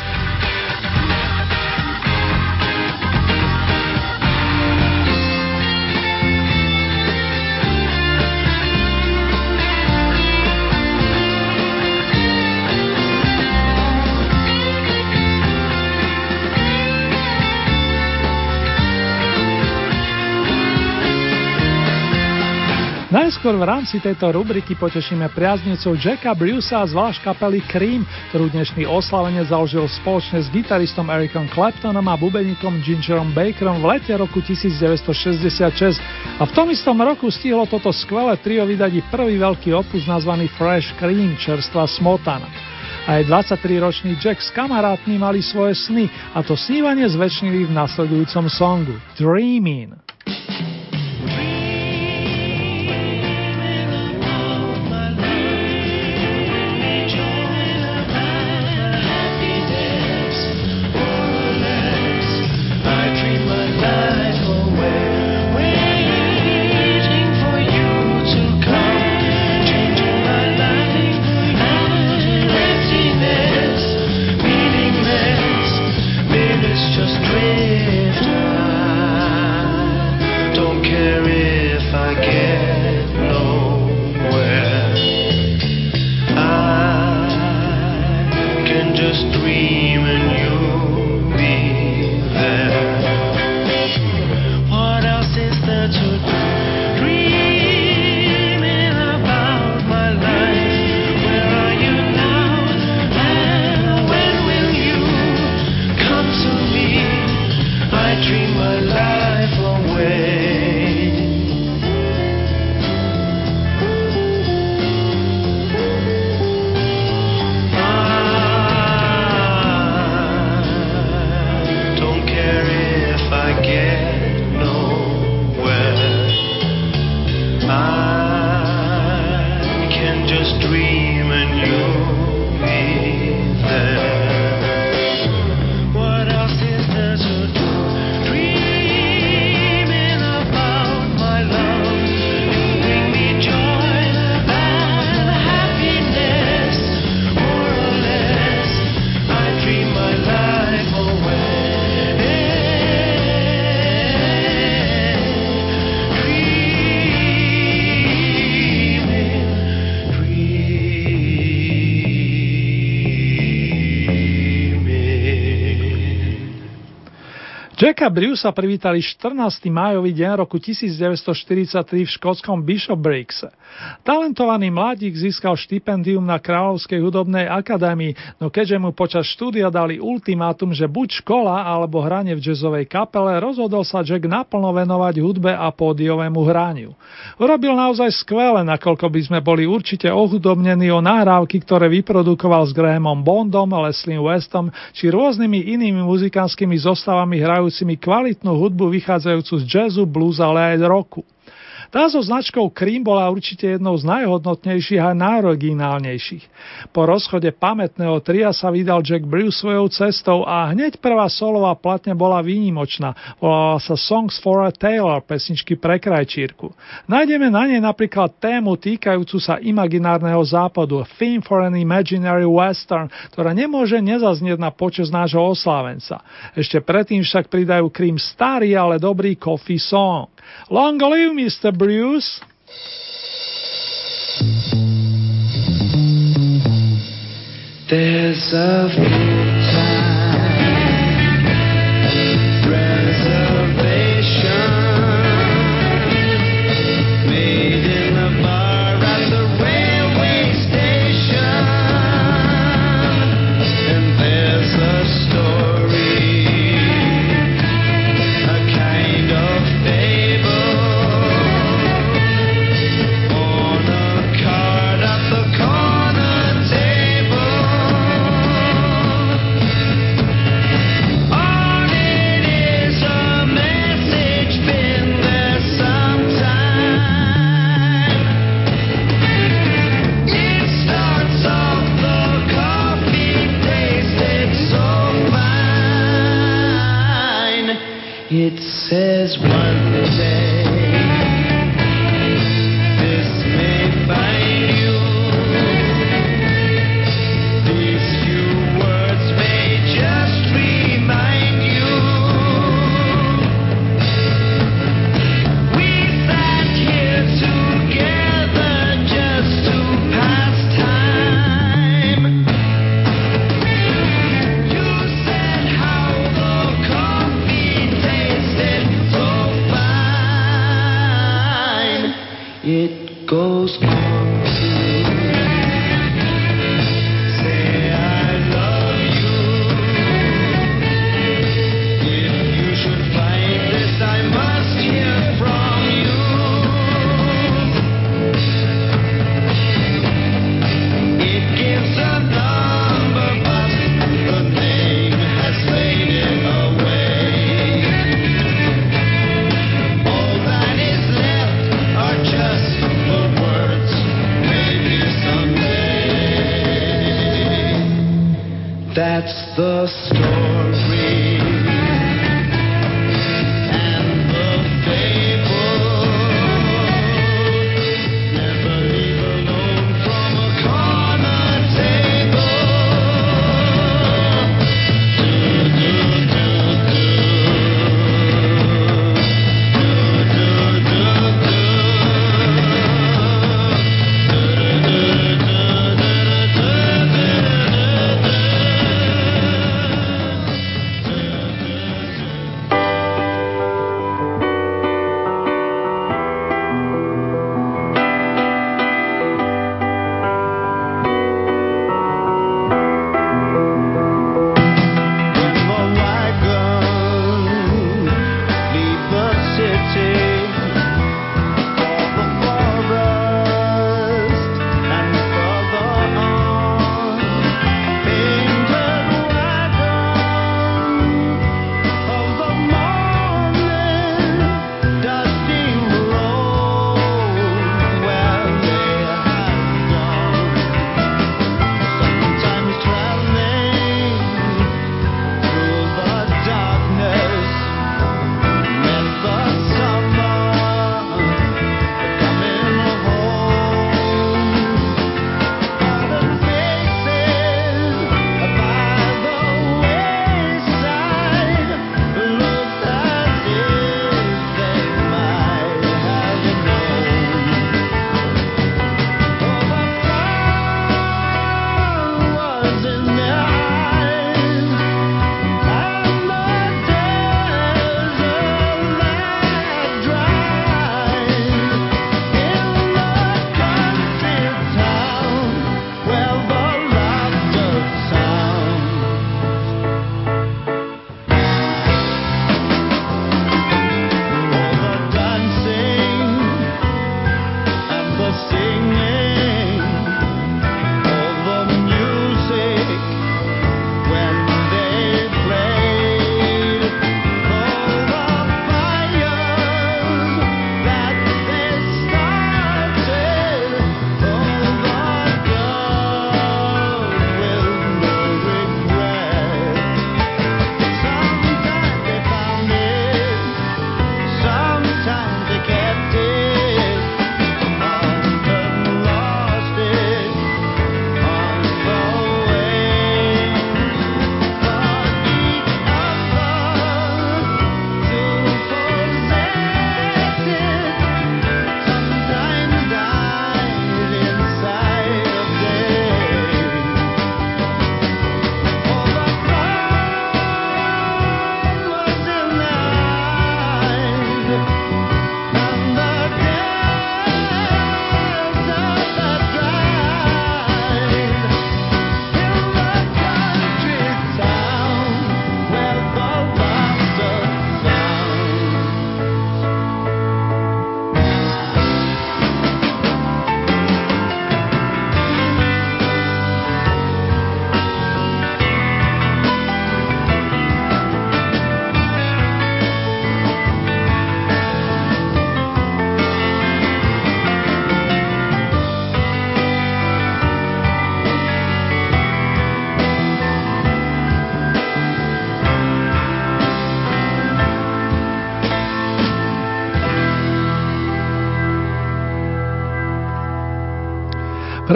Najskôr 23.41 23.57
v 23.57 23.73
rámci 23.73 23.97
tejto 23.97 24.37
rubriky 24.37 24.77
potešíme 24.77 25.25
priaznicov 25.33 25.97
Jacka 25.97 26.29
Brucea 26.37 26.85
zvlášť 26.85 27.25
kapely 27.25 27.65
Cream, 27.65 28.05
ktorú 28.29 28.53
dnešný 28.53 28.85
oslavenie 28.85 29.41
založil 29.41 29.81
spoločne 29.89 30.45
s 30.45 30.53
gitaristom 30.53 31.09
Ericom 31.09 31.49
Claptonom 31.49 32.05
a 32.05 32.13
bubenikom 32.21 32.77
Gingerom 32.85 33.33
Bakerom 33.33 33.81
v 33.81 33.97
lete 33.97 34.13
roku 34.13 34.45
1966 34.45 35.97
a 36.37 36.43
v 36.45 36.51
tom 36.53 36.69
istom 36.69 36.93
roku 37.01 37.33
stihlo 37.33 37.65
toto 37.65 37.89
skvelé 37.89 38.37
trio 38.37 38.61
vydať 38.61 39.09
prvý 39.09 39.41
veľký 39.41 39.73
opus 39.73 40.05
nazvaný 40.05 40.45
Fresh 40.53 40.93
Cream, 41.01 41.33
čerstva 41.33 41.89
smotana. 41.89 42.45
Aj 43.09 43.25
23-ročný 43.25 44.21
Jack 44.21 44.37
s 44.37 44.53
kamarátmi 44.53 45.17
mali 45.17 45.41
svoje 45.41 45.73
sny 45.89 46.05
a 46.37 46.45
to 46.45 46.53
snívanie 46.53 47.09
zväčšnili 47.09 47.65
v 47.65 47.73
nasledujúcom 47.73 48.45
songu 48.53 48.93
Dreaming. 49.17 50.00
Jacka 168.01 168.17
Brucea 168.17 168.49
privítali 168.49 168.97
14. 168.97 169.69
májový 169.69 170.09
deň 170.17 170.41
roku 170.41 170.57
1943 170.57 172.01
v 172.01 172.09
škótskom 172.09 172.65
Bishopbriggs. 172.65 173.45
Talentovaný 174.03 174.67
mladík 174.69 175.15
získal 175.15 175.55
štipendium 175.55 176.21
na 176.21 176.37
Kráľovskej 176.37 176.99
hudobnej 176.99 177.47
akadémii, 177.47 178.37
no 178.43 178.51
keďže 178.51 178.77
mu 178.77 178.91
počas 178.91 179.25
štúdia 179.31 179.71
dali 179.71 179.97
ultimátum, 179.97 180.75
že 180.75 180.91
buď 180.91 181.23
škola 181.23 181.63
alebo 181.63 182.03
hranie 182.03 182.35
v 182.35 182.43
jazzovej 182.43 182.85
kapele, 182.91 183.39
rozhodol 183.39 183.87
sa 183.87 184.03
Jack 184.03 184.27
naplno 184.27 184.75
venovať 184.75 185.15
hudbe 185.23 185.55
a 185.55 185.71
pódiovému 185.71 186.41
hraniu. 186.43 186.91
Urobil 187.39 187.73
naozaj 187.73 188.11
skvelé, 188.19 188.67
nakoľko 188.67 189.07
by 189.07 189.21
sme 189.31 189.39
boli 189.39 189.63
určite 189.63 190.11
ohudobnení 190.11 190.91
o 190.91 190.99
nahrávky, 190.99 191.63
ktoré 191.63 191.87
vyprodukoval 191.87 192.67
s 192.67 192.75
Grahamom 192.75 193.23
Bondom, 193.23 193.71
Leslie 193.87 194.19
Westom 194.19 194.69
či 194.91 195.07
rôznymi 195.07 195.71
inými 195.79 196.03
muzikánskymi 196.03 196.75
zostavami 196.75 197.39
hrajú 197.39 197.61
hrájúcimi 197.61 197.95
kvalitnú 198.01 198.57
hudbu 198.57 198.89
vychádzajúcu 198.89 199.53
z 199.61 199.63
jazzu, 199.69 200.03
blues, 200.09 200.41
ale 200.41 200.73
aj 200.73 200.89
roku. 200.89 201.21
Tá 201.91 202.07
so 202.07 202.23
značkou 202.23 202.71
Cream 202.71 203.03
bola 203.03 203.27
určite 203.27 203.67
jednou 203.67 203.99
z 203.99 204.07
najhodnotnejších 204.07 205.03
a 205.03 205.11
najoriginálnejších. 205.11 206.43
Po 206.95 207.03
rozchode 207.03 207.51
pamätného 207.51 208.15
tria 208.23 208.55
sa 208.55 208.71
vydal 208.71 209.03
Jack 209.03 209.27
Bruce 209.27 209.59
svojou 209.59 209.91
cestou 209.91 210.47
a 210.47 210.71
hneď 210.71 211.03
prvá 211.03 211.27
solová 211.27 211.75
platne 211.75 212.15
bola 212.15 212.39
výnimočná. 212.39 213.35
Volala 213.43 213.75
sa 213.83 213.99
Songs 213.99 214.39
for 214.39 214.63
a 214.63 214.71
Taylor, 214.71 215.19
pesničky 215.19 215.75
pre 215.75 215.99
krajčírku. 215.99 216.71
Nájdeme 217.11 217.51
na 217.51 217.67
nej 217.67 217.83
napríklad 217.83 218.39
tému 218.39 218.79
týkajúcu 218.79 219.43
sa 219.43 219.59
imaginárneho 219.59 220.39
západu, 220.47 221.03
Theme 221.19 221.43
for 221.43 221.59
an 221.59 221.75
Imaginary 221.75 222.47
Western, 222.47 223.11
ktorá 223.35 223.51
nemôže 223.51 223.99
nezaznieť 223.99 224.55
na 224.55 224.71
počas 224.71 225.11
nášho 225.11 225.43
oslávenca. 225.43 226.23
Ešte 226.55 226.79
predtým 226.79 227.19
však 227.19 227.51
pridajú 227.51 227.91
Cream 227.91 228.15
starý, 228.15 228.79
ale 228.79 228.95
dobrý 228.95 229.35
coffee 229.35 229.75
song. 229.75 230.31
Long 230.71 230.99
live 230.99 231.35
Mr. 231.35 231.71
Bruce! 231.81 232.39
There's 237.89 238.53
a 238.53 239.40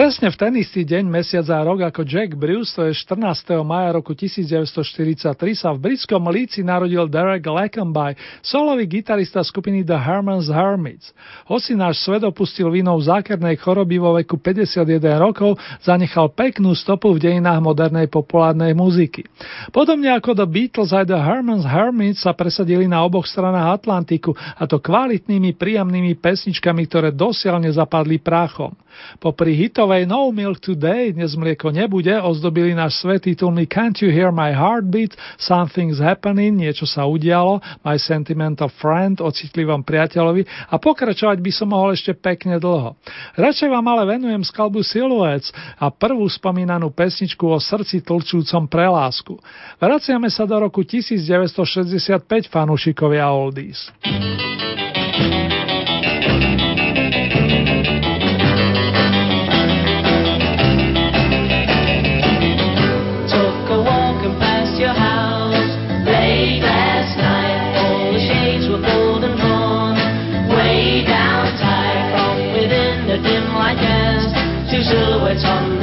Presne 0.06 0.30
v 0.30 0.38
ten 0.38 0.54
istý 0.54 0.86
deň, 0.86 1.02
mesiac 1.02 1.42
a 1.50 1.66
rok 1.66 1.82
ako 1.82 2.06
Jack 2.06 2.38
Bruce, 2.38 2.70
to 2.78 2.86
je 2.86 2.94
14. 2.94 3.42
maja 3.66 3.90
roku 3.90 4.14
1943, 4.14 5.34
sa 5.58 5.74
v 5.74 5.82
britskom 5.82 6.30
Líci 6.30 6.62
narodil 6.62 7.10
Derek 7.10 7.42
Lakenby, 7.42 8.14
solový 8.38 8.86
gitarista 8.86 9.42
skupiny 9.42 9.82
The 9.82 9.98
Herman's 9.98 10.46
Hermits. 10.46 11.10
Hoci 11.50 11.74
náš 11.74 12.06
svet 12.06 12.22
opustil 12.22 12.70
vinou 12.70 12.94
zákernej 13.02 13.58
choroby 13.58 13.98
vo 13.98 14.14
veku 14.14 14.38
51 14.38 14.86
rokov, 15.18 15.58
zanechal 15.82 16.30
peknú 16.30 16.70
stopu 16.78 17.10
v 17.10 17.26
dejinách 17.26 17.58
modernej 17.58 18.06
populárnej 18.06 18.78
muziky. 18.78 19.26
Podobne 19.74 20.14
ako 20.14 20.38
The 20.38 20.46
Beatles 20.46 20.94
aj 20.94 21.10
The 21.10 21.18
Herman's 21.18 21.66
Hermits 21.66 22.22
sa 22.22 22.30
presadili 22.30 22.86
na 22.86 23.02
oboch 23.02 23.26
stranách 23.26 23.82
Atlantiku, 23.82 24.38
a 24.38 24.70
to 24.70 24.78
kvalitnými, 24.78 25.58
príjemnými 25.58 26.14
pesničkami, 26.14 26.86
ktoré 26.86 27.10
dosiaľ 27.10 27.58
nezapadli 27.58 28.22
prachom. 28.22 28.70
Popri 29.18 29.56
hitovej 29.56 30.06
No 30.06 30.28
Milk 30.30 30.60
Today, 30.60 31.12
dnes 31.12 31.34
mlieko 31.36 31.72
nebude, 31.72 32.12
ozdobili 32.20 32.76
náš 32.76 33.00
svet 33.02 33.24
titulmi 33.26 33.64
Can't 33.64 33.98
You 34.00 34.12
Hear 34.12 34.30
My 34.32 34.52
Heartbeat, 34.52 35.16
Something's 35.40 35.98
Happening, 35.98 36.60
niečo 36.60 36.84
sa 36.84 37.08
udialo, 37.08 37.60
My 37.82 37.96
Sentimental 37.96 38.68
Friend 38.68 39.18
o 39.24 39.28
citlivom 39.32 39.82
priateľovi 39.82 40.72
a 40.72 40.76
pokračovať 40.76 41.38
by 41.40 41.52
som 41.52 41.72
mohol 41.72 41.96
ešte 41.96 42.14
pekne 42.16 42.60
dlho. 42.60 42.94
Radšej 43.40 43.68
vám 43.72 43.86
ale 43.88 44.18
venujem 44.18 44.42
skalbu 44.44 44.84
Silhouettes 44.84 45.50
a 45.80 45.88
prvú 45.88 46.28
spomínanú 46.28 46.92
pesničku 46.92 47.48
o 47.48 47.58
srdci 47.58 48.04
tlčúcom 48.04 48.68
pre 48.68 48.86
lásku. 48.88 49.36
Vraciame 49.80 50.28
sa 50.28 50.44
do 50.44 50.56
roku 50.60 50.84
1965 50.84 52.52
fanúšikovia 52.52 53.28
Oldies. 53.32 53.90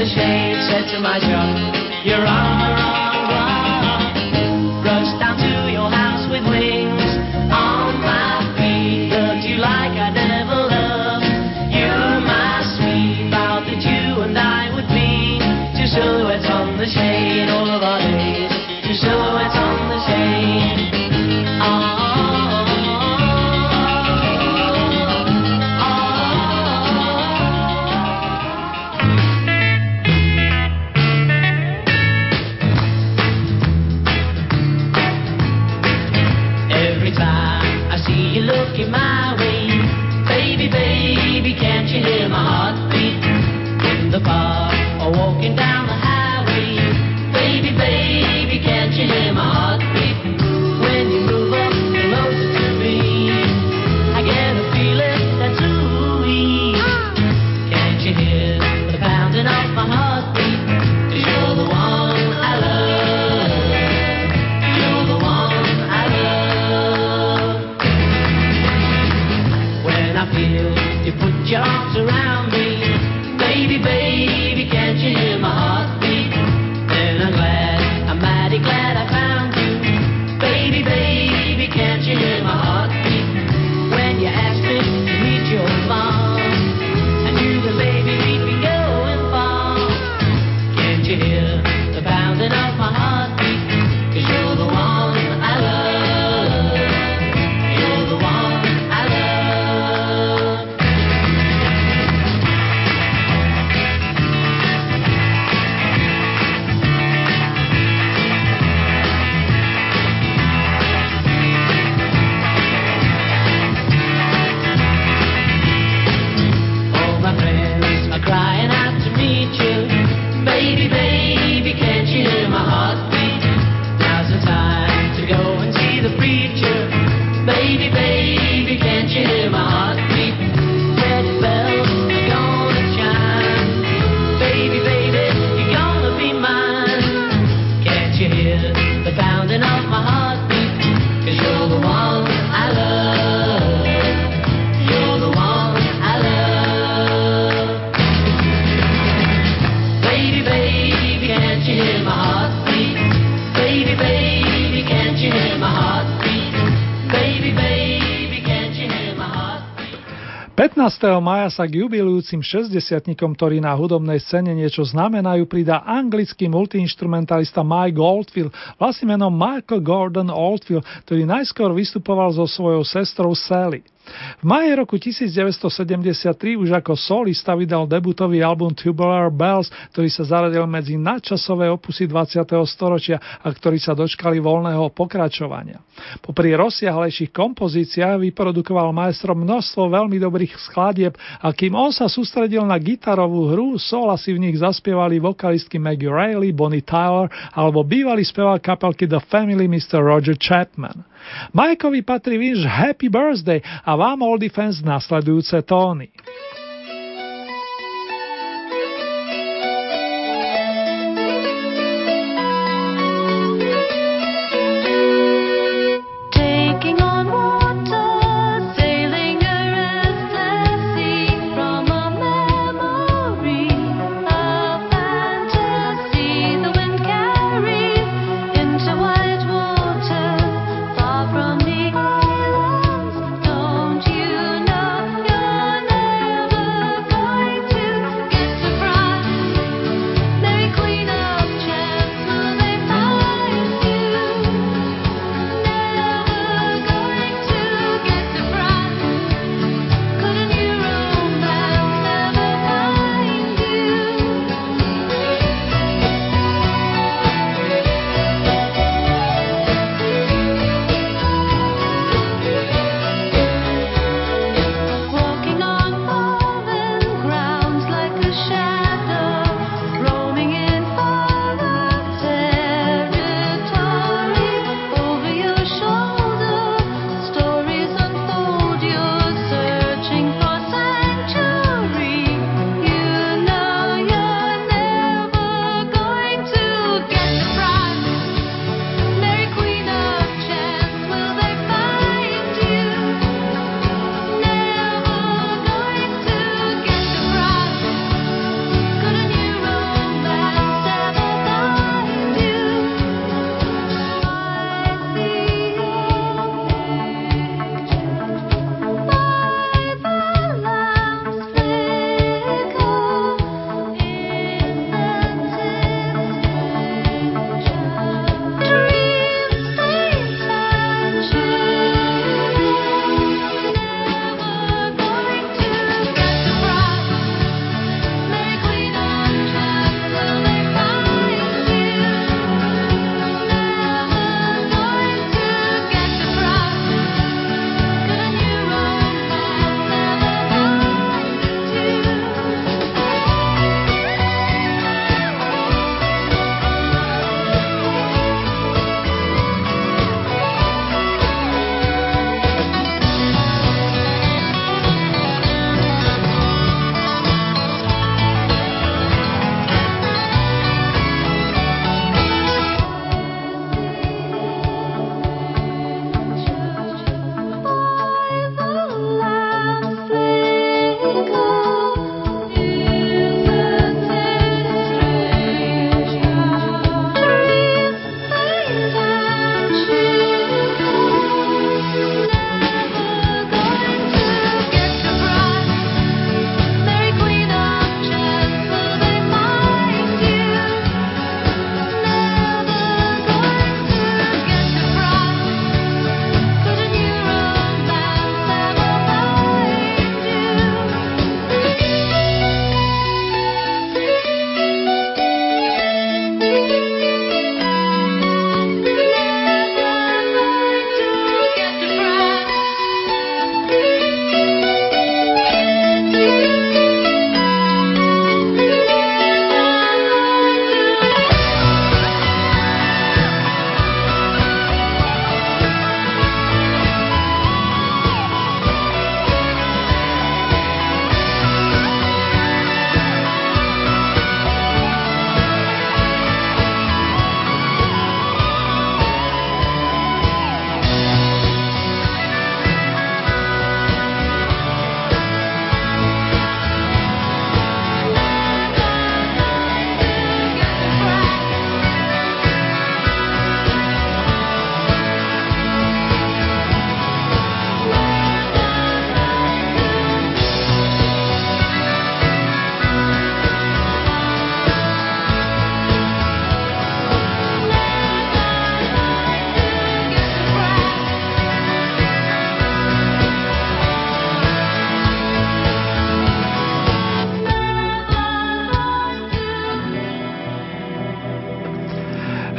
the 0.00 0.06
shade 0.06 0.56
said 0.62 0.88
to 0.88 0.98
my 0.98 1.20
job, 1.20 1.74
You're 2.06 2.24
on 2.24 2.58
the 2.58 2.82
wrong. 2.82 3.09
15. 160.60 161.24
maja 161.24 161.48
sa 161.48 161.64
k 161.64 161.80
jubilujúcim 161.80 162.44
60 162.44 163.16
ktorí 163.16 163.64
na 163.64 163.72
hudobnej 163.72 164.20
scéne 164.20 164.52
niečo 164.52 164.84
znamenajú, 164.84 165.48
pridá 165.48 165.80
anglický 165.88 166.52
multiinstrumentalista 166.52 167.64
Mike 167.64 167.96
Oldfield, 167.96 168.52
vlastným 168.76 169.16
menom 169.16 169.32
Michael 169.32 169.80
Gordon 169.80 170.28
Oldfield, 170.28 170.84
ktorý 171.08 171.24
najskôr 171.24 171.72
vystupoval 171.72 172.36
so 172.36 172.44
svojou 172.44 172.84
sestrou 172.84 173.32
Sally. 173.32 173.80
V 174.40 174.44
maji 174.44 174.72
roku 174.74 174.96
1973 174.96 176.56
už 176.56 176.70
ako 176.80 176.96
solista 176.96 177.52
vydal 177.52 177.84
debutový 177.84 178.40
album 178.40 178.72
Tubular 178.72 179.28
Bells, 179.28 179.68
ktorý 179.94 180.08
sa 180.08 180.24
zaradil 180.26 180.64
medzi 180.64 180.96
nadčasové 180.96 181.68
opusy 181.68 182.08
20. 182.08 182.46
storočia 182.66 183.20
a 183.20 183.48
ktorý 183.52 183.78
sa 183.78 183.92
dočkali 183.92 184.40
voľného 184.40 184.90
pokračovania. 184.96 185.80
Popri 186.24 186.56
rozsiahlejších 186.56 187.30
kompozíciách 187.30 188.20
vyprodukoval 188.30 188.90
maestro 188.96 189.36
množstvo 189.36 189.92
veľmi 189.92 190.16
dobrých 190.16 190.56
skladieb 190.70 191.14
a 191.40 191.52
kým 191.52 191.76
on 191.76 191.92
sa 191.92 192.08
sústredil 192.08 192.64
na 192.64 192.80
gitarovú 192.80 193.52
hru, 193.52 193.68
sola 193.76 194.16
si 194.16 194.32
v 194.32 194.42
nich 194.48 194.56
zaspievali 194.56 195.20
vokalistky 195.20 195.76
Maggie 195.76 196.08
Reilly, 196.08 196.50
Bonnie 196.56 196.84
Tyler 196.84 197.28
alebo 197.52 197.84
bývalý 197.84 198.24
spevák 198.24 198.60
kapelky 198.62 199.04
The 199.04 199.20
Family 199.20 199.68
Mr. 199.68 200.00
Roger 200.00 200.34
Chapman. 200.38 201.09
Majkovi 201.52 202.02
patrí 202.02 202.38
vinš 202.38 202.64
Happy 202.64 203.08
Birthday 203.08 203.60
a 203.62 203.92
vám 203.96 204.22
All 204.22 204.40
fans 204.52 204.80
nasledujúce 204.84 205.62
tóny. 205.62 206.10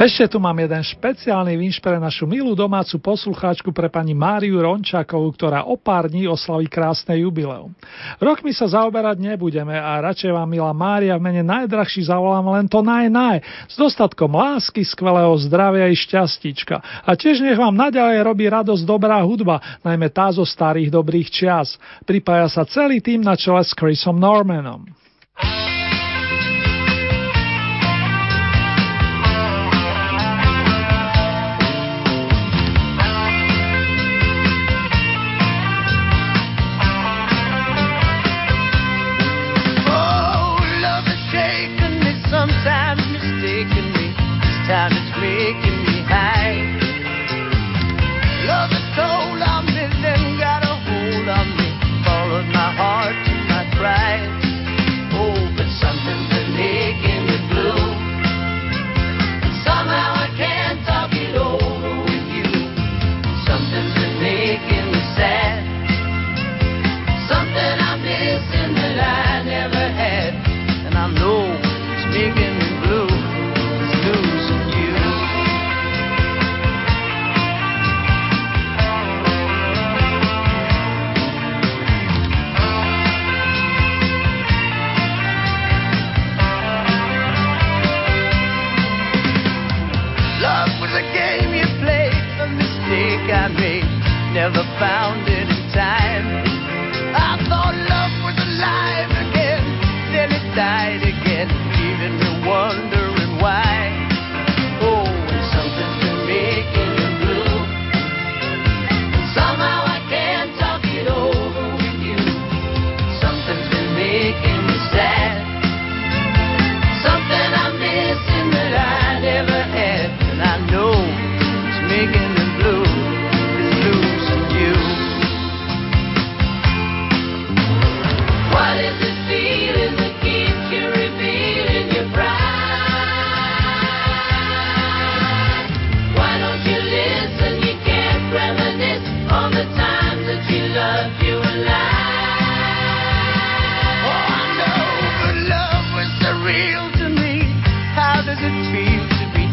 Ešte 0.02 0.34
tu 0.34 0.42
mám 0.42 0.58
jeden 0.58 0.82
špeciálny 0.82 1.54
vinš 1.54 1.78
pre 1.78 1.94
našu 1.94 2.26
milú 2.26 2.58
domácu 2.58 2.98
poslucháčku 2.98 3.70
pre 3.70 3.86
pani 3.86 4.18
Máriu 4.18 4.58
Rončákovú, 4.58 5.30
ktorá 5.30 5.62
o 5.62 5.78
pár 5.78 6.10
dní 6.10 6.26
oslaví 6.26 6.66
krásne 6.66 7.22
jubileum. 7.22 7.70
Rokmi 8.18 8.50
sa 8.50 8.66
zaoberať 8.66 9.22
nebudeme 9.22 9.78
a 9.78 10.02
radšej 10.02 10.34
vám, 10.34 10.50
milá 10.50 10.74
Mária, 10.74 11.14
v 11.14 11.22
mene 11.22 11.46
najdrahší 11.46 12.10
zavolám 12.10 12.50
len 12.50 12.66
to 12.66 12.82
naj 12.82 13.06
s 13.70 13.78
dostatkom 13.78 14.34
lásky, 14.34 14.82
skvelého 14.82 15.38
zdravia 15.38 15.86
i 15.86 15.94
šťastíčka. 15.94 17.06
A 17.06 17.14
tiež 17.14 17.38
nech 17.38 17.54
vám 17.54 17.78
naďalej 17.78 18.26
robí 18.26 18.50
radosť 18.50 18.82
dobrá 18.82 19.22
hudba, 19.22 19.62
najmä 19.86 20.10
tá 20.10 20.34
zo 20.34 20.42
starých 20.42 20.90
dobrých 20.90 21.30
čias. 21.30 21.78
Pripája 22.02 22.50
sa 22.50 22.66
celý 22.66 22.98
tým 22.98 23.22
na 23.22 23.38
čele 23.38 23.62
s 23.62 23.70
Chrisom 23.70 24.18
Normanom. 24.18 24.82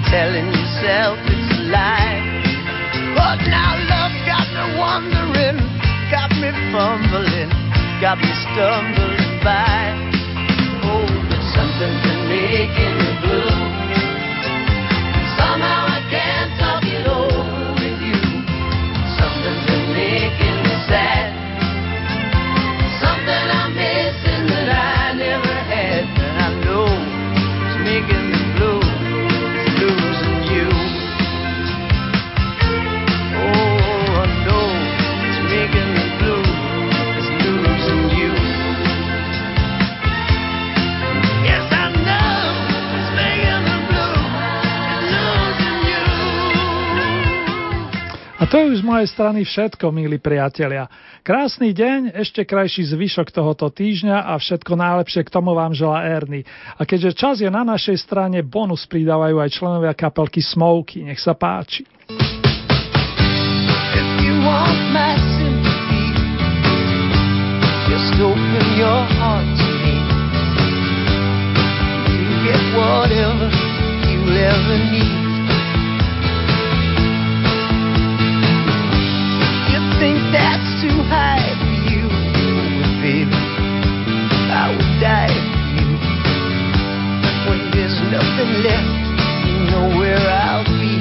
telling 0.10 0.48
yourself 0.50 1.20
it's 1.30 1.54
a 1.54 1.62
lie. 1.70 2.18
But 3.14 3.46
now 3.46 3.78
love 3.94 4.14
got 4.26 4.48
me 4.50 4.66
wondering, 4.82 5.62
got 6.10 6.32
me 6.42 6.50
fumbling, 6.74 7.50
got 8.02 8.18
me 8.18 8.34
stumbling 8.50 9.30
by. 9.46 9.94
Oh, 10.90 11.06
there's 11.30 11.54
something 11.54 11.94
to 11.94 12.14
make 12.26 12.74
in 12.74 12.94
the 12.98 13.14
blue. 13.22 13.69
Mojej 48.90 49.06
strany 49.14 49.46
všetko, 49.46 49.94
milí 49.94 50.18
priatelia. 50.18 50.90
Krásny 51.22 51.70
deň, 51.70 52.18
ešte 52.18 52.42
krajší 52.42 52.90
zvyšok 52.90 53.30
tohoto 53.30 53.70
týždňa 53.70 54.26
a 54.26 54.34
všetko 54.42 54.74
najlepšie 54.74 55.22
k 55.22 55.30
tomu 55.30 55.54
vám 55.54 55.78
žela 55.78 56.02
Erny. 56.02 56.42
A 56.76 56.82
keďže 56.82 57.14
čas 57.14 57.36
je 57.46 57.50
na 57.54 57.62
našej 57.62 58.02
strane, 58.02 58.42
bonus 58.42 58.90
pridávajú 58.90 59.38
aj 59.38 59.54
členovia 59.54 59.94
kapelky 59.94 60.42
Smoky. 60.42 61.06
Nech 61.06 61.22
sa 61.22 61.38
páči. 61.38 61.86
whatever 72.70 73.50
you 74.08 74.20
ever 74.32 74.78
need. 74.92 75.29
Think 80.00 80.32
that's 80.32 80.80
too 80.80 80.96
high 81.12 81.44
for 81.60 81.76
you. 81.92 82.08
baby, 83.04 83.36
I 83.36 84.72
would 84.72 84.94
die 85.04 85.28
for 85.28 85.60
you. 85.76 85.88
When 87.52 87.60
there's 87.76 88.00
nothing 88.08 88.52
left, 88.64 88.96
you 89.44 89.60
know 89.68 90.00
where 90.00 90.24
I'll 90.24 90.64
be. 90.80 90.96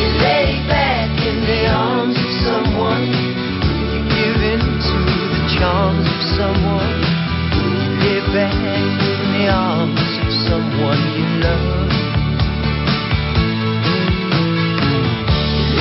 You 0.00 0.08
lay 0.24 0.64
back 0.64 1.12
in 1.28 1.44
the 1.44 1.68
arms 1.68 2.16
of 2.16 2.32
someone. 2.48 3.04
You 3.92 4.00
give 4.16 4.40
in 4.40 4.64
to 4.64 4.96
the 5.28 5.44
charms 5.60 6.08
of 6.08 6.20
someone. 6.40 6.96
You 7.60 7.68
lay 8.00 8.20
back 8.32 8.56
in 8.56 9.20
the 9.36 9.52
arms 9.52 10.00
of 10.24 10.28
someone 10.48 11.00
you 11.12 11.26
love. 11.44 11.91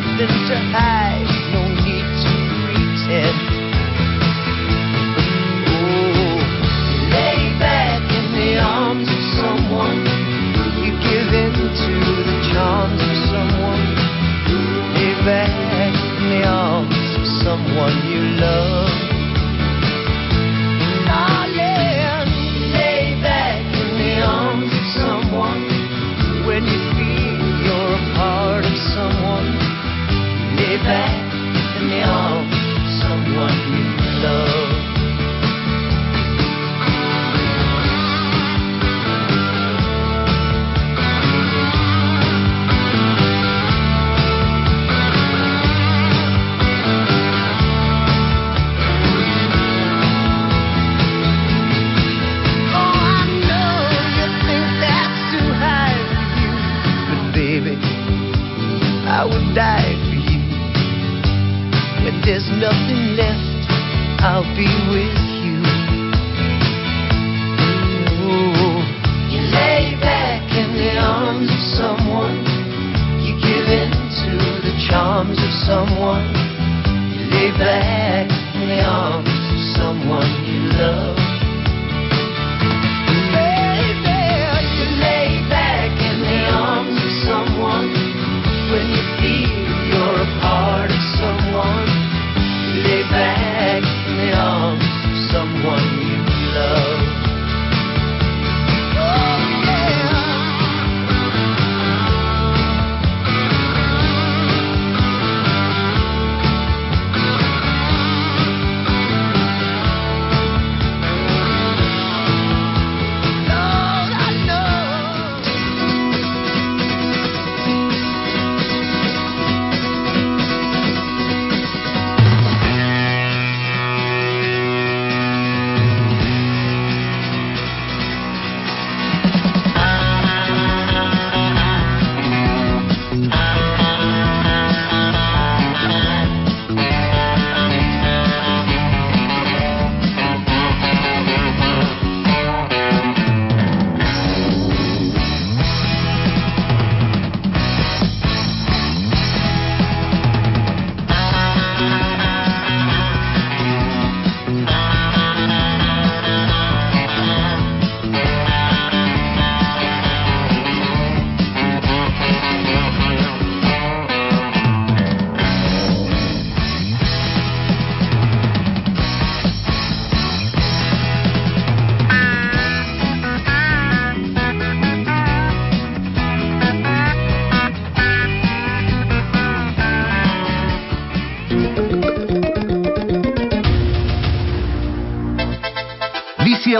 nothing 0.00 0.28
to 0.46 0.56
hide, 0.70 1.26
no 1.52 1.62
need 1.82 2.06
to 2.22 2.34
pretend. 2.62 3.38
Lay 7.10 7.58
back 7.58 8.02
in 8.18 8.26
the 8.38 8.60
arms 8.62 9.08
of 9.08 9.22
someone. 9.42 9.98
You 10.84 10.92
give 11.02 11.34
in 11.34 11.52
to 11.52 11.94
the 12.30 12.38
charms 12.52 13.02
of 13.02 13.16
someone. 13.26 13.86
Lay 14.94 15.14
back 15.26 15.50
in 16.14 16.30
the 16.30 16.46
arms 16.46 17.16
of 17.18 17.26
someone 17.42 17.96
you 18.06 18.20
love. 18.38 18.77
Back 30.88 31.17